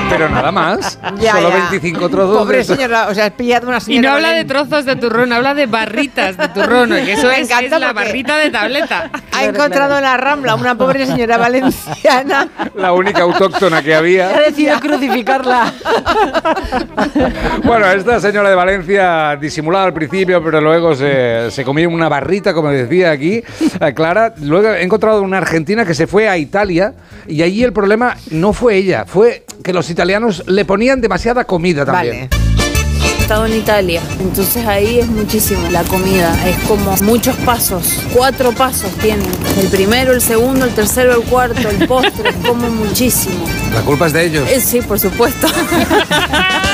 Pero 0.08 0.28
nada 0.28 0.52
más. 0.52 0.98
Ya, 1.20 1.32
Solo 1.32 1.48
ya. 1.50 1.56
25 1.70 2.08
trozos. 2.08 2.38
Pobre 2.38 2.58
de- 2.58 2.64
señora, 2.64 3.08
o 3.08 3.14
sea, 3.14 3.26
has 3.26 3.32
pillado 3.32 3.68
una 3.68 3.78
Y 3.78 3.80
señora. 3.80 4.08
no 4.10 4.14
habla 4.16 4.30
de 4.32 4.44
trozos 4.44 4.84
de 4.84 4.96
turrón, 4.96 5.32
habla 5.32 5.54
de 5.54 5.66
barritas 5.66 6.36
de 6.36 6.48
turrón, 6.48 6.90
que 6.90 7.12
eso 7.12 7.26
Me 7.28 7.40
es, 7.40 7.50
encanta 7.50 7.76
es 7.76 7.80
la 7.80 7.92
barrita 7.92 8.36
de 8.38 8.50
tableta. 8.50 9.10
Ha 9.36 9.44
encontrado 9.44 9.98
en 9.98 10.02
la 10.02 10.16
Rambla 10.16 10.54
una 10.54 10.78
pobre 10.78 11.04
señora 11.04 11.36
valenciana. 11.36 12.48
La 12.74 12.94
única 12.94 13.20
autóctona 13.20 13.82
que 13.82 13.94
había. 13.94 14.28
decidido 14.28 14.80
crucificarla. 14.80 15.74
Bueno, 17.62 17.86
esta 17.92 18.18
señora 18.18 18.48
de 18.48 18.54
Valencia 18.54 19.36
disimulaba 19.38 19.84
al 19.84 19.92
principio, 19.92 20.42
pero 20.42 20.60
luego 20.62 20.94
se, 20.94 21.50
se 21.50 21.64
comió 21.64 21.86
una 21.90 22.08
barrita, 22.08 22.54
como 22.54 22.70
decía 22.70 23.10
aquí 23.10 23.42
eh, 23.80 23.92
Clara. 23.94 24.32
Luego 24.40 24.70
he 24.70 24.82
encontrado 24.82 25.20
una 25.20 25.36
argentina 25.36 25.84
que 25.84 25.92
se 25.94 26.06
fue 26.06 26.30
a 26.30 26.38
Italia 26.38 26.94
y 27.26 27.42
allí 27.42 27.62
el 27.62 27.74
problema 27.74 28.16
no 28.30 28.52
fue 28.52 28.76
ella, 28.76 29.04
fue 29.06 29.44
que 29.62 29.72
los 29.72 29.90
italianos 29.90 30.44
le 30.46 30.64
ponían 30.64 31.00
demasiada 31.00 31.44
comida 31.44 31.84
también. 31.84 32.28
Vale. 32.30 32.46
He 33.18 33.22
estado 33.22 33.46
en 33.46 33.54
Italia, 33.54 34.02
entonces 34.20 34.64
ahí 34.66 35.00
es 35.00 35.08
muchísimo 35.08 35.68
la 35.70 35.82
comida, 35.84 36.32
es 36.48 36.56
como 36.68 36.96
muchos 37.02 37.34
pasos, 37.38 38.02
cuatro 38.14 38.52
pasos 38.52 38.90
tienen, 39.00 39.26
el 39.60 39.66
primero, 39.68 40.12
el 40.12 40.20
segundo, 40.20 40.64
el 40.64 40.74
tercero, 40.74 41.14
el 41.14 41.22
cuarto, 41.22 41.68
el 41.68 41.88
postre, 41.88 42.30
es 42.30 42.36
como 42.46 42.68
muchísimo. 42.70 43.44
La 43.74 43.80
culpa 43.80 44.06
es 44.06 44.12
de 44.12 44.24
ellos. 44.26 44.48
Eh, 44.48 44.60
sí, 44.60 44.80
por 44.80 45.00
supuesto. 45.00 45.48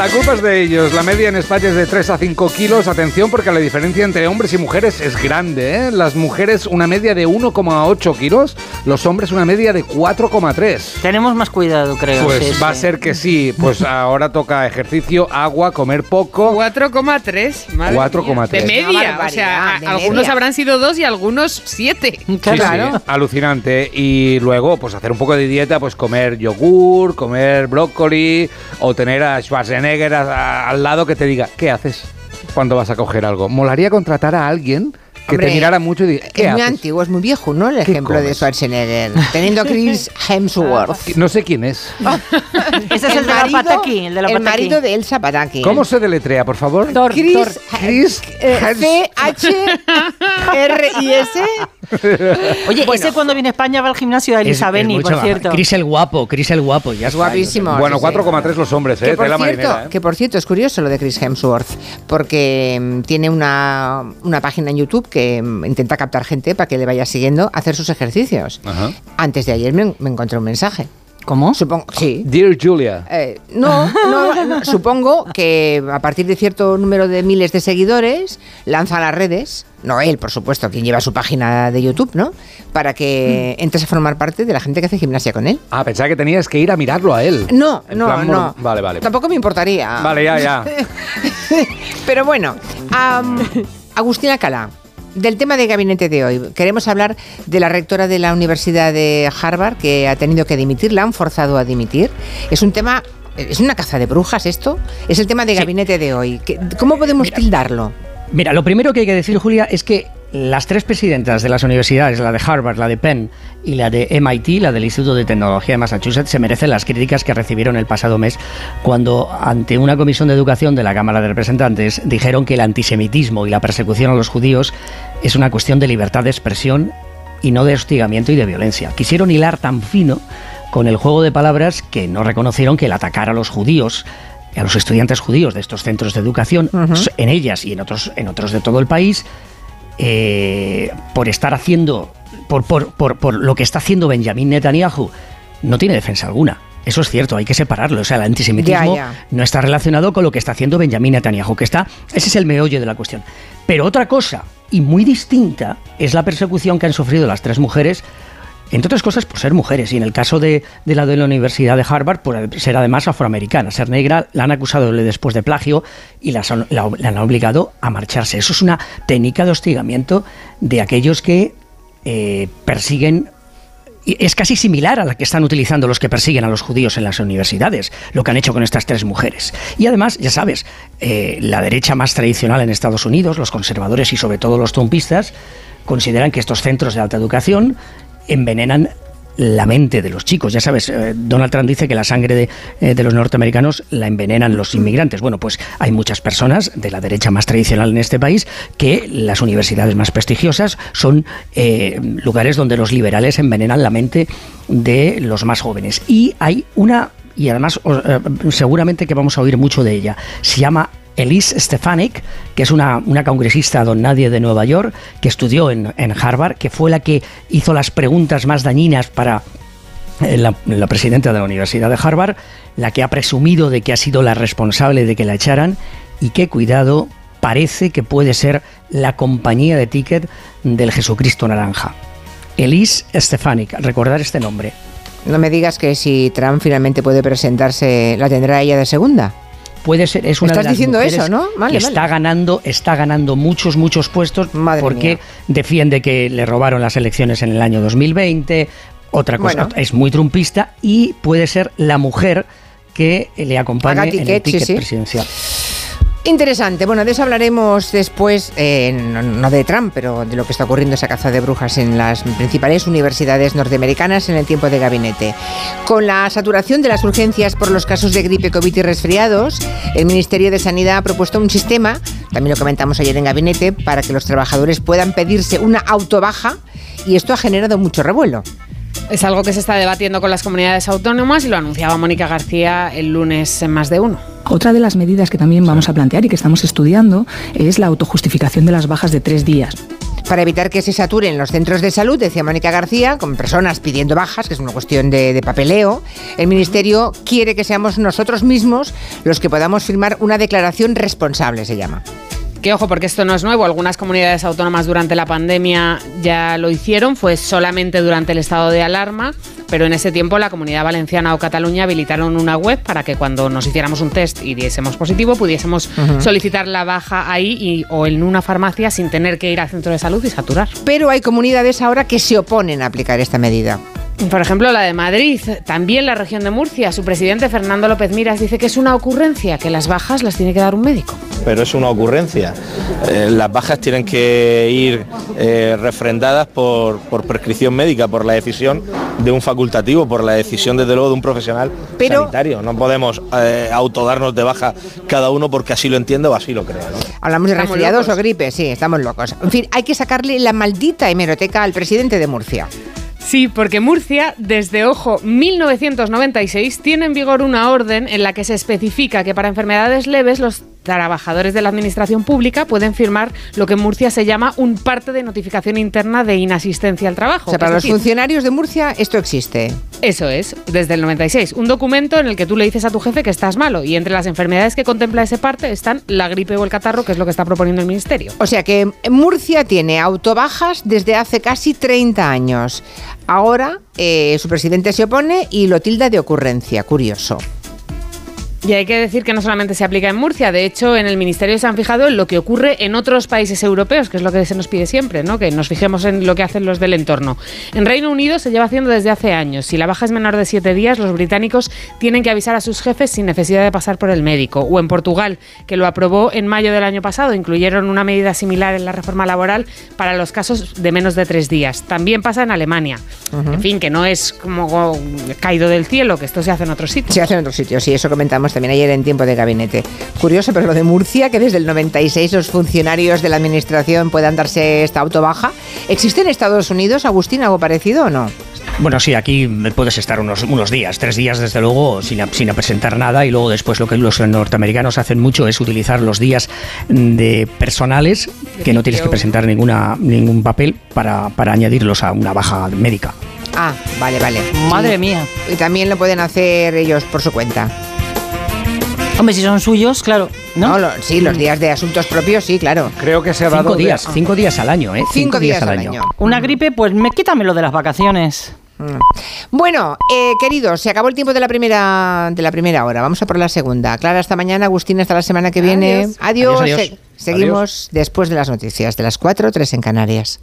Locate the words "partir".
76.00-76.24